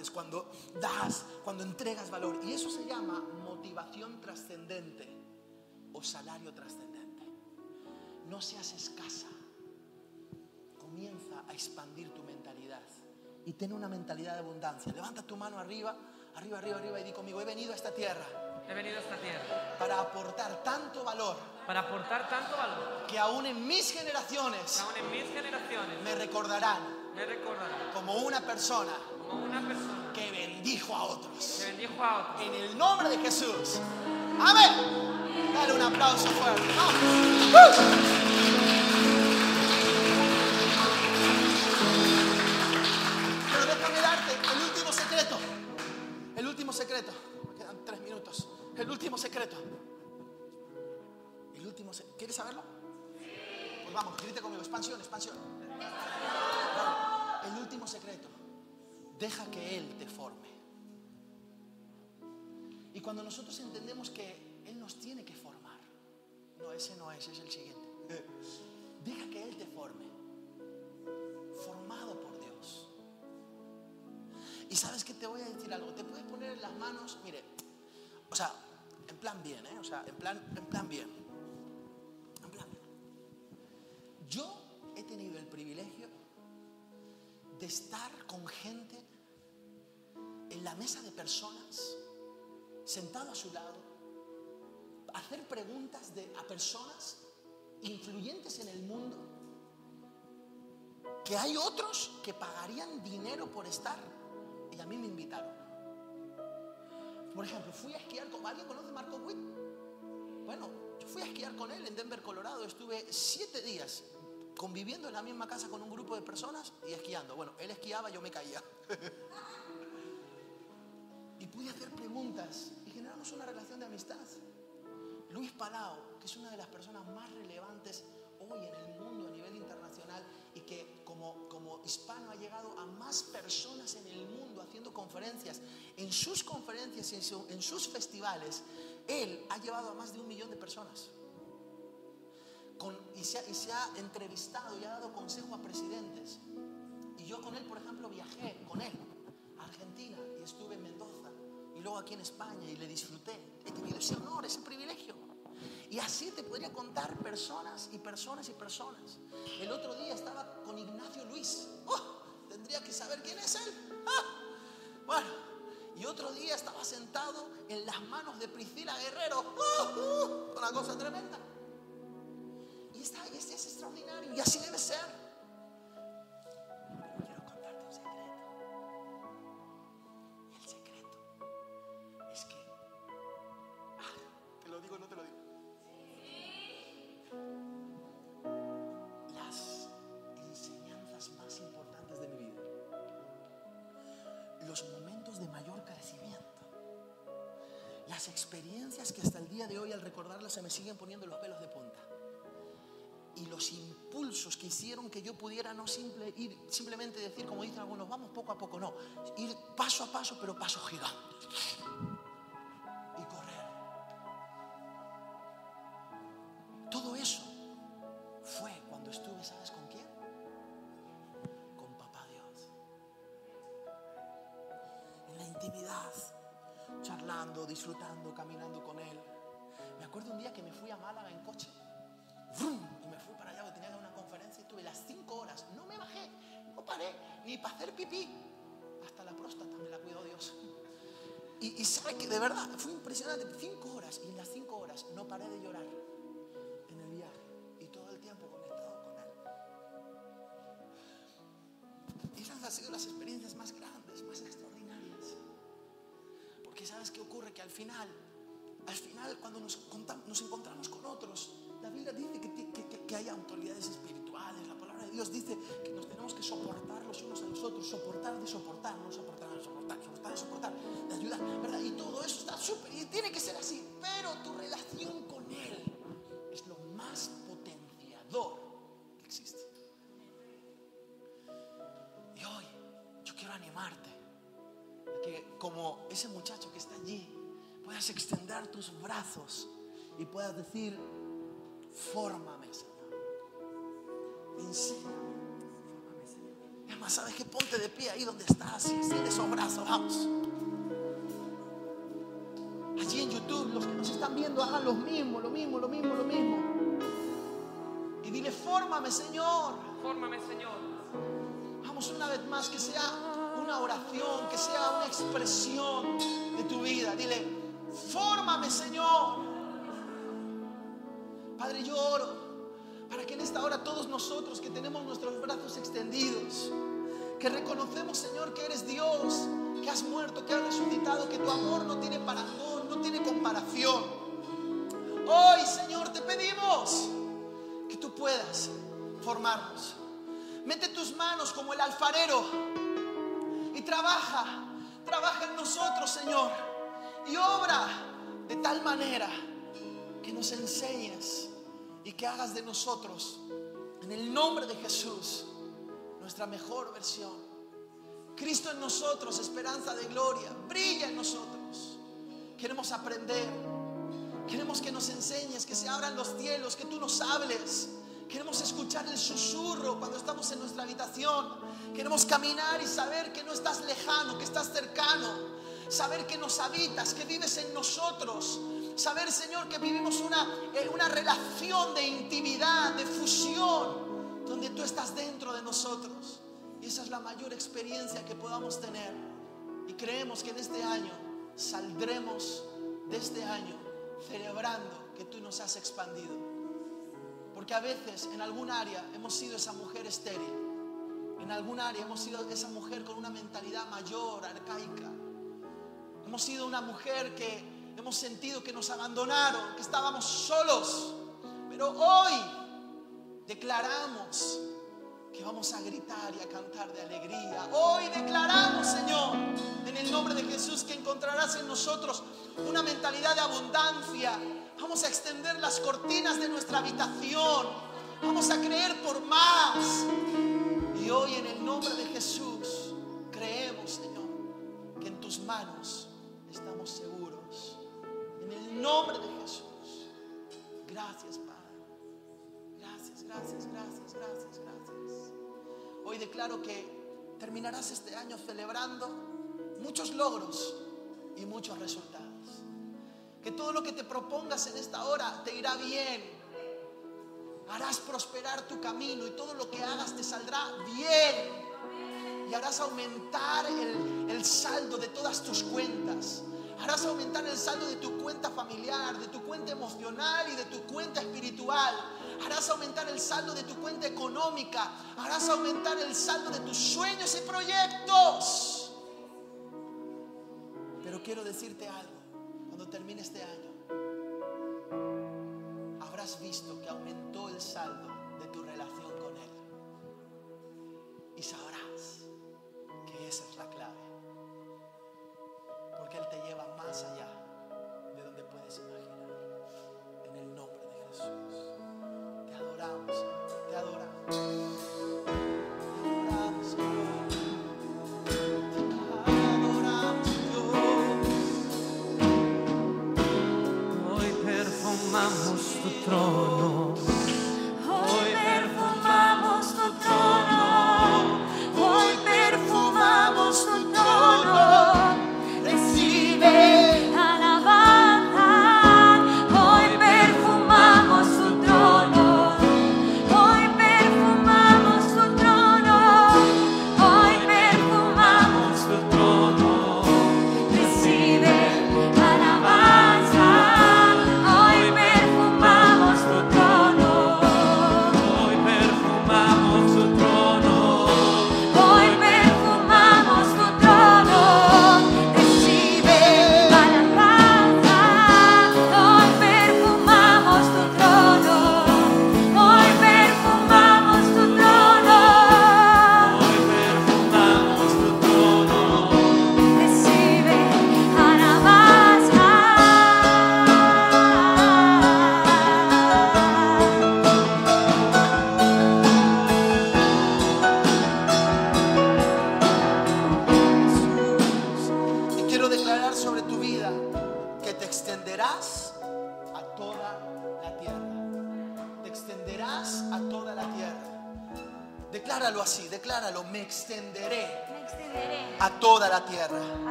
[0.00, 2.40] compartes, cuando das, cuando entregas valor.
[2.44, 5.08] Y eso se llama motivación trascendente
[5.92, 7.26] o salario trascendente.
[8.26, 9.28] No seas escasa.
[10.78, 12.80] Comienza a expandir tu mentalidad
[13.46, 14.92] y ten una mentalidad de abundancia.
[14.92, 15.96] Levanta tu mano arriba,
[16.34, 18.24] arriba, arriba, arriba y di conmigo, he venido a esta tierra
[18.68, 21.36] He venido a esta tierra para aportar tanto valor
[21.66, 26.99] para aportar tanto valor que aún en mis generaciones aún en mis generaciones me recordarán
[27.94, 28.92] como una persona
[29.28, 31.58] como una persona que bendijo a otros.
[31.60, 32.46] que bendijo a otros.
[32.46, 33.78] En el nombre de Jesús.
[34.40, 35.52] Amén.
[35.54, 36.62] Dale un aplauso fuerte.
[36.76, 37.76] Vamos.
[43.52, 45.38] Pero déjame darte el último secreto.
[46.36, 47.12] El último secreto.
[47.48, 48.48] Me quedan tres minutos.
[48.76, 49.56] El último secreto.
[51.54, 52.16] El último secreto.
[52.18, 52.62] ¿Quieres saberlo?
[53.82, 54.62] Pues vamos, grite conmigo.
[54.62, 55.36] Expansión, expansión.
[57.86, 58.28] Secreto.
[59.18, 60.48] Deja que Él te forme.
[62.94, 65.78] Y cuando nosotros entendemos que Él nos tiene que formar,
[66.58, 67.80] no, ese no es, es el siguiente.
[69.04, 70.06] Deja que Él te forme,
[71.64, 72.88] formado por Dios.
[74.68, 77.42] Y sabes que te voy a decir algo, te puedes poner en las manos, mire,
[78.30, 78.52] o sea,
[79.08, 79.78] en plan bien, ¿eh?
[79.80, 81.08] O sea, en plan, en plan bien.
[82.42, 82.82] En plan bien.
[84.28, 86.19] Yo he tenido el privilegio
[87.60, 88.96] de estar con gente
[90.48, 91.96] en la mesa de personas,
[92.84, 93.76] sentado a su lado,
[95.12, 97.18] hacer preguntas a personas
[97.82, 99.16] influyentes en el mundo,
[101.24, 103.98] que hay otros que pagarían dinero por estar
[104.72, 105.54] y a mí me invitaron.
[107.34, 109.38] Por ejemplo, fui a esquiar con alguien, ¿conoce Marco Witt?
[110.46, 112.64] Bueno, yo fui a esquiar con él en Denver, Colorado.
[112.64, 114.02] Estuve siete días
[114.60, 117.34] conviviendo en la misma casa con un grupo de personas y esquiando.
[117.34, 118.62] Bueno, él esquiaba, yo me caía.
[121.38, 124.18] y pude hacer preguntas y generamos una relación de amistad.
[125.30, 128.04] Luis Palau, que es una de las personas más relevantes
[128.38, 130.22] hoy en el mundo a nivel internacional
[130.54, 135.62] y que como, como hispano ha llegado a más personas en el mundo haciendo conferencias.
[135.96, 138.62] En sus conferencias y en, su- en sus festivales,
[139.08, 141.08] él ha llevado a más de un millón de personas.
[143.10, 146.40] Con- y, se ha, y se ha entrevistado y ha dado consejo a presidentes.
[147.18, 148.92] Y yo con él, por ejemplo, viajé con él
[149.58, 151.30] a Argentina y estuve en Mendoza
[151.76, 153.32] y luego aquí en España y le disfruté.
[153.64, 155.14] He tenido ese honor, ese privilegio.
[155.90, 159.18] Y así te podría contar personas y personas y personas.
[159.60, 161.68] El otro día estaba con Ignacio Luis.
[161.86, 162.46] ¡Oh!
[162.48, 164.02] Tendría que saber quién es él.
[164.06, 164.24] ¡Ah!
[165.06, 165.28] Bueno,
[165.96, 169.44] y otro día estaba sentado en las manos de Priscila Guerrero.
[169.58, 170.52] ¡Oh!
[170.54, 170.58] ¡Uh!
[170.58, 171.38] Una cosa tremenda.
[173.00, 174.34] Y, está, y este es extraordinario.
[174.34, 174.98] Y así debe ser.
[177.16, 178.28] Quiero contarte un secreto.
[180.50, 181.18] Y el secreto
[182.30, 182.56] es que...
[183.98, 184.12] Ah,
[184.62, 185.36] ¿Te lo digo no te lo digo?
[189.32, 189.88] Las
[190.44, 192.60] enseñanzas más importantes de mi vida.
[194.66, 196.52] Los momentos de mayor crecimiento.
[198.08, 201.38] Las experiencias que hasta el día de hoy al recordarlas se me siguen poniendo los
[201.38, 202.09] pelos de punta
[203.40, 207.80] y los impulsos que hicieron que yo pudiera no simple, ir, simplemente decir, como dicen
[207.80, 208.94] algunos, vamos poco a poco, no,
[209.38, 211.36] ir paso a paso, pero paso gigante.
[213.18, 213.64] Y correr.
[216.90, 217.42] Todo eso
[218.42, 220.06] fue cuando estuve, ¿sabes con quién?
[221.76, 222.72] Con Papá Dios.
[225.28, 226.12] En la intimidad,
[227.02, 229.18] charlando, disfrutando, caminando con Él.
[229.98, 231.68] Me acuerdo un día que me fui a Málaga en coche.
[232.58, 235.64] Y me fui para allá porque tenía que una conferencia y tuve las cinco horas.
[235.74, 236.28] No me bajé,
[236.74, 238.28] no paré, ni para hacer pipí.
[239.06, 240.54] Hasta la próstata me la cuidó Dios.
[241.60, 243.46] Y, y sabe que de verdad fue impresionante.
[243.58, 245.86] Cinco horas y en las cinco horas no paré de llorar
[246.88, 247.40] en el viaje
[247.78, 249.26] y todo el tiempo conectado con Él.
[252.36, 255.36] Y esas han sido las experiencias más grandes, más extraordinarias.
[256.64, 258.08] Porque sabes qué ocurre que al final,
[258.86, 259.78] al final cuando nos,
[260.26, 261.50] nos encontramos con otros,
[261.82, 262.40] la Biblia dice
[263.06, 267.22] que, hay autoridades espirituales, la palabra de Dios dice que nos tenemos que soportar los
[267.22, 270.72] unos a los otros, soportar de soportar, no soportar de soportar, soportar de soportar,
[271.08, 271.80] de ayudar, ¿verdad?
[271.80, 275.82] Y todo eso está súper y tiene que ser así, pero tu relación con Él
[276.52, 278.60] es lo más potenciador
[279.18, 279.66] que existe.
[282.36, 282.64] Y hoy
[283.24, 287.28] yo quiero animarte a que como ese muchacho que está allí,
[287.84, 289.68] puedas extender tus brazos
[290.18, 290.96] y puedas decir,
[291.92, 292.90] fórmame, Señor.
[294.58, 295.04] Enséñame.
[295.80, 296.84] Fórmame, Señor.
[296.86, 297.44] Y además, ¿sabes qué?
[297.44, 300.28] Ponte de pie ahí donde estás extiende esos brazos, vamos.
[303.00, 306.14] Allí en YouTube, los que nos están viendo, hagan lo mismo, lo mismo, lo mismo,
[306.14, 306.58] lo mismo.
[308.24, 309.74] Y dile, fórmame, Señor.
[310.02, 310.78] Fórmame, Señor.
[311.86, 313.02] Vamos una vez más, que sea
[313.60, 316.18] una oración, que sea una expresión
[316.56, 317.14] de tu vida.
[317.14, 317.46] Dile,
[318.12, 319.49] fórmame Señor.
[321.60, 322.26] Padre, yo oro
[323.10, 326.72] para que en esta hora todos nosotros que tenemos nuestros brazos extendidos,
[327.38, 329.46] que reconocemos Señor que eres Dios,
[329.82, 334.04] que has muerto, que has resucitado, que tu amor no tiene parangón, no tiene comparación.
[335.28, 337.10] Hoy Señor te pedimos
[337.90, 338.70] que tú puedas
[339.22, 339.96] formarnos.
[340.64, 342.42] Mete tus manos como el alfarero
[343.74, 344.64] y trabaja,
[345.04, 346.50] trabaja en nosotros, Señor.
[347.26, 347.86] Y obra
[348.48, 349.28] de tal manera
[350.22, 351.49] que nos enseñes
[352.04, 353.40] y que hagas de nosotros,
[354.02, 355.44] en el nombre de Jesús,
[356.20, 357.50] nuestra mejor versión.
[358.36, 361.98] Cristo en nosotros, esperanza de gloria, brilla en nosotros.
[362.56, 363.48] Queremos aprender,
[364.48, 367.90] queremos que nos enseñes, que se abran los cielos, que tú nos hables.
[368.28, 371.48] Queremos escuchar el susurro cuando estamos en nuestra habitación.
[371.94, 375.60] Queremos caminar y saber que no estás lejano, que estás cercano.
[375.88, 378.60] Saber que nos habitas, que vives en nosotros.
[378.96, 385.14] Saber, Señor, que vivimos una, eh, una relación de intimidad, de fusión, donde tú estás
[385.14, 386.40] dentro de nosotros.
[386.82, 389.12] Y esa es la mayor experiencia que podamos tener
[389.86, 391.12] Y creemos que en este año
[391.56, 392.64] saldremos
[393.08, 393.76] de este año
[394.28, 396.34] celebrando que tú nos has expandido.
[397.54, 400.54] Porque a veces en algún área hemos sido esa mujer estéril.
[401.40, 405.10] En algún área hemos sido esa mujer con una mentalidad mayor, arcaica.
[406.26, 411.14] Hemos sido una mujer que hemos sentido que nos abandonaron, que estábamos solos.
[411.68, 412.32] Pero hoy
[413.46, 414.60] declaramos
[415.32, 417.68] que vamos a gritar y a cantar de alegría.
[417.72, 419.36] Hoy declaramos, Señor,
[419.86, 422.22] en el nombre de Jesús, que encontrarás en nosotros
[422.68, 424.32] una mentalidad de abundancia.
[424.80, 427.66] Vamos a extender las cortinas de nuestra habitación.
[428.22, 430.04] Vamos a creer por más.
[431.00, 432.94] Y hoy en el nombre de Jesús
[433.30, 434.28] creemos, Señor,
[435.00, 436.08] que en tus manos
[436.50, 437.19] estamos seguros.
[438.50, 440.08] En el nombre de Jesús.
[440.88, 441.60] Gracias, Padre.
[442.78, 445.32] Gracias, gracias, gracias, gracias, gracias.
[446.04, 449.06] Hoy declaro que terminarás este año celebrando
[449.80, 450.74] muchos logros
[451.36, 452.26] y muchos resultados.
[453.44, 456.22] Que todo lo que te propongas en esta hora te irá bien.
[457.68, 462.50] Harás prosperar tu camino y todo lo que hagas te saldrá bien.
[462.50, 466.42] Y harás aumentar el, el saldo de todas tus cuentas.
[466.82, 470.82] Harás aumentar el saldo de tu cuenta familiar, de tu cuenta emocional y de tu
[470.92, 471.94] cuenta espiritual.
[472.44, 474.90] Harás aumentar el saldo de tu cuenta económica.
[475.18, 478.92] Harás aumentar el saldo de tus sueños y proyectos.
[481.02, 482.20] Pero quiero decirte algo.
[482.68, 483.70] Cuando termine este año,
[486.00, 488.08] habrás visto que aumentó el saldo
[488.38, 489.50] de tu relación con Él.
[491.36, 492.20] Y sabrás
[493.06, 493.89] que esa es la clave.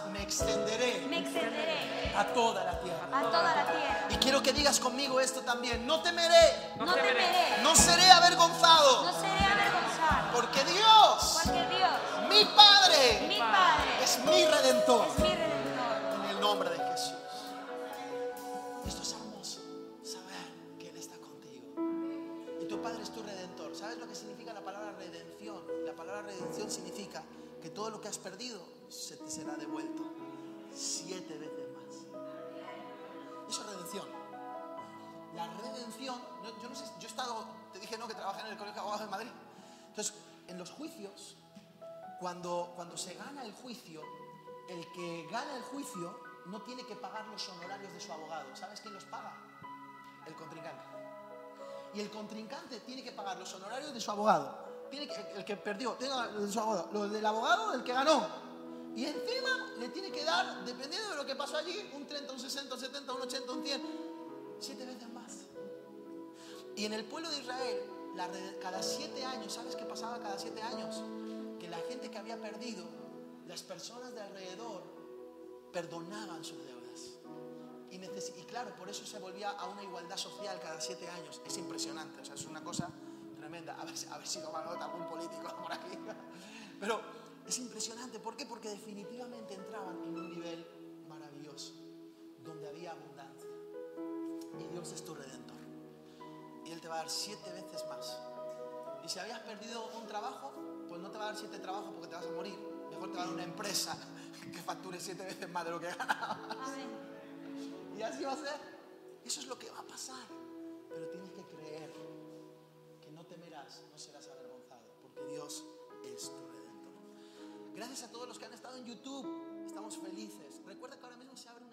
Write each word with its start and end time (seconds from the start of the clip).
Más, 0.00 0.10
me 0.12 0.22
extenderé 0.22 1.06
Me 1.08 1.18
extenderé 1.18 2.12
a 2.16 2.24
toda 2.32 2.64
la 2.64 2.80
tierra. 2.80 3.08
a 3.12 3.22
toda 3.22 3.42
la 3.54 3.66
tierra. 3.66 4.06
Y 4.10 4.16
quiero 4.16 4.42
que 4.42 4.52
digas 4.52 4.78
conmigo 4.80 5.20
esto 5.20 5.40
también, 5.42 5.86
no 5.86 6.00
temeré, 6.02 6.72
No 6.78 6.92
temeré, 6.94 7.62
no 7.62 7.74
seré 7.76 8.10
avergonzado, 8.10 9.04
no 9.04 9.12
seré 9.12 9.44
avergonzado, 9.44 10.32
porque 10.32 10.64
Dios, 10.64 11.40
porque 11.44 11.66
Dios, 11.76 12.28
mi 12.28 12.44
Padre, 12.44 13.26
mi 13.28 13.38
Padre, 13.38 14.02
es 14.02 14.18
mi 14.20 14.44
redentor. 14.46 15.06
es 15.08 15.18
mi 15.18 15.28
redentor. 15.28 16.24
En 16.24 16.30
el 16.30 16.40
nombre 16.40 16.70
de 16.70 16.76
Jesús. 16.76 17.12
Esto 18.86 19.02
es 19.02 19.12
hermoso, 19.12 19.60
saber 20.02 20.78
que 20.78 20.88
Él 20.90 20.96
está 20.96 21.16
contigo. 21.18 21.64
Y 22.60 22.64
tu 22.66 22.80
Padre 22.80 23.02
es 23.02 23.10
tu 23.10 23.22
redentor. 23.22 23.74
¿Sabes 23.76 23.98
lo 23.98 24.06
que 24.08 24.14
significa 24.14 24.52
la 24.52 24.60
palabra 24.64 24.92
redención? 24.92 25.62
La 25.84 25.92
palabra 25.92 26.22
redención 26.22 26.70
significa 26.70 27.22
que 27.60 27.70
todo 27.70 27.90
lo 27.90 28.00
que 28.00 28.08
has 28.08 28.18
perdido 28.18 28.60
se 28.88 29.16
te 29.16 29.30
será 29.30 29.54
devuelto 29.56 30.02
siete 30.74 31.38
veces 31.38 31.68
más. 31.74 31.94
Eso 33.48 33.60
es 33.62 33.66
redención. 33.66 34.06
La 35.34 35.46
redención, 35.48 36.18
yo, 36.42 36.62
yo 36.62 36.68
no 36.68 36.74
sé, 36.74 36.84
yo 36.98 37.06
he 37.06 37.10
estado, 37.10 37.44
te 37.72 37.78
dije 37.78 37.98
no 37.98 38.08
que 38.08 38.14
trabajé 38.14 38.40
en 38.42 38.46
el 38.48 38.56
Colegio 38.56 38.74
de 38.74 38.80
Abogados 38.80 39.04
de 39.06 39.10
Madrid. 39.10 39.30
Entonces, 39.88 40.14
en 40.48 40.58
los 40.58 40.70
juicios, 40.70 41.36
cuando, 42.20 42.72
cuando 42.76 42.96
se 42.96 43.14
gana 43.14 43.44
el 43.44 43.52
juicio, 43.52 44.02
el 44.68 44.90
que 44.92 45.26
gana 45.30 45.56
el 45.56 45.62
juicio 45.64 46.18
no 46.46 46.62
tiene 46.62 46.86
que 46.86 46.96
pagar 46.96 47.26
los 47.26 47.48
honorarios 47.48 47.92
de 47.92 48.00
su 48.00 48.12
abogado. 48.12 48.54
¿Sabes 48.56 48.80
quién 48.80 48.94
los 48.94 49.04
paga? 49.04 49.36
El 50.26 50.34
contrincante. 50.34 50.82
Y 51.94 52.00
el 52.00 52.10
contrincante 52.10 52.80
tiene 52.80 53.02
que 53.02 53.12
pagar 53.12 53.36
los 53.38 53.52
honorarios 53.54 53.92
de 53.92 54.00
su 54.00 54.10
abogado. 54.10 54.64
Tiene 54.90 55.08
que- 55.08 55.32
el 55.32 55.44
que 55.44 55.56
perdió, 55.56 55.92
tiene 55.94 56.14
los 56.32 56.46
de 56.46 56.52
su 56.52 56.60
abogado. 56.60 56.88
Los 56.92 57.10
del 57.10 57.26
abogado 57.26 57.72
del 57.72 57.84
que 57.84 57.92
ganó. 57.92 58.45
Y 58.96 59.04
encima 59.04 59.74
le 59.78 59.90
tiene 59.90 60.10
que 60.10 60.24
dar, 60.24 60.64
dependiendo 60.64 61.10
de 61.10 61.16
lo 61.16 61.26
que 61.26 61.36
pasó 61.36 61.58
allí, 61.58 61.90
un 61.94 62.06
30, 62.06 62.32
un 62.32 62.40
60, 62.40 62.74
un 62.74 62.80
70, 62.80 63.12
un 63.12 63.20
80, 63.20 63.52
un 63.52 63.62
100. 63.62 63.82
Siete 64.58 64.86
veces 64.86 65.08
más. 65.10 65.36
Y 66.74 66.86
en 66.86 66.94
el 66.94 67.04
pueblo 67.04 67.28
de 67.28 67.38
Israel, 67.38 67.82
la 68.14 68.30
cada 68.58 68.82
siete 68.82 69.22
años, 69.22 69.52
¿sabes 69.52 69.76
qué 69.76 69.84
pasaba 69.84 70.18
cada 70.18 70.38
siete 70.38 70.62
años? 70.62 71.02
Que 71.60 71.68
la 71.68 71.76
gente 71.90 72.10
que 72.10 72.16
había 72.16 72.40
perdido, 72.40 72.86
las 73.46 73.62
personas 73.62 74.14
de 74.14 74.22
alrededor, 74.22 74.82
perdonaban 75.74 76.42
sus 76.42 76.56
deudas. 76.64 77.18
Y, 77.90 77.96
y 77.96 78.44
claro, 78.44 78.74
por 78.76 78.88
eso 78.88 79.04
se 79.04 79.18
volvía 79.18 79.50
a 79.50 79.68
una 79.68 79.82
igualdad 79.82 80.16
social 80.16 80.58
cada 80.58 80.80
siete 80.80 81.06
años. 81.06 81.42
Es 81.44 81.58
impresionante, 81.58 82.22
o 82.22 82.24
sea, 82.24 82.34
es 82.34 82.46
una 82.46 82.64
cosa 82.64 82.88
tremenda. 83.38 83.78
Haber, 83.78 83.94
haber 84.10 84.26
sido 84.26 84.50
malota 84.50 84.86
algún 84.86 85.06
político 85.06 85.54
por 85.62 85.70
aquí. 85.70 85.98
Pero 86.80 87.25
Es 87.46 87.58
impresionante. 87.58 88.18
¿Por 88.18 88.36
qué? 88.36 88.46
Porque 88.46 88.68
definitivamente 88.68 89.54
entraban 89.54 90.02
en 90.02 90.16
un 90.16 90.30
nivel 90.30 90.66
maravilloso, 91.08 91.74
donde 92.42 92.68
había 92.68 92.92
abundancia. 92.92 93.48
Y 94.58 94.66
Dios 94.72 94.92
es 94.92 95.04
tu 95.04 95.14
redentor. 95.14 95.56
Y 96.64 96.72
Él 96.72 96.80
te 96.80 96.88
va 96.88 96.94
a 96.94 96.98
dar 96.98 97.10
siete 97.10 97.52
veces 97.52 97.84
más. 97.88 98.18
Y 99.04 99.08
si 99.08 99.18
habías 99.20 99.40
perdido 99.40 99.88
un 99.96 100.06
trabajo, 100.08 100.52
pues 100.88 101.00
no 101.00 101.10
te 101.10 101.18
va 101.18 101.24
a 101.24 101.26
dar 101.28 101.36
siete 101.36 101.60
trabajos 101.60 101.92
porque 101.92 102.08
te 102.08 102.16
vas 102.16 102.26
a 102.26 102.30
morir. 102.30 102.58
Mejor 102.90 103.10
te 103.10 103.16
va 103.16 103.22
a 103.22 103.26
dar 103.26 103.34
una 103.34 103.44
empresa 103.44 103.96
que 104.52 104.60
facture 104.62 104.98
siete 104.98 105.24
veces 105.24 105.48
más 105.48 105.64
de 105.64 105.70
lo 105.70 105.80
que 105.80 105.86
ganaba. 105.86 106.40
Amén. 106.50 106.88
Y 107.96 108.02
así 108.02 108.24
va 108.24 108.32
a 108.32 108.36
ser. 108.36 108.60
Eso 109.24 109.40
es 109.40 109.46
lo 109.46 109.56
que 109.58 109.70
va 109.70 109.80
a 109.80 109.86
pasar. 109.86 110.26
Pero 110.88 111.08
tienes 111.10 111.30
que 111.30 111.42
creer 111.42 111.92
que 113.00 113.10
no 113.12 113.24
temerás, 113.26 113.82
no 113.90 113.98
serás 113.98 114.26
avergonzado, 114.28 114.82
porque 115.02 115.22
Dios 115.32 115.64
es 116.04 116.24
tu 116.24 116.36
redentor. 116.38 116.55
Gracias 117.76 118.04
a 118.04 118.10
todos 118.10 118.26
los 118.26 118.38
que 118.38 118.46
han 118.46 118.54
estado 118.54 118.78
en 118.78 118.86
YouTube. 118.86 119.66
Estamos 119.66 119.98
felices. 119.98 120.62
Recuerda 120.64 120.96
que 120.96 121.04
ahora 121.04 121.18
mismo 121.18 121.36
se 121.36 121.46
abre 121.50 121.65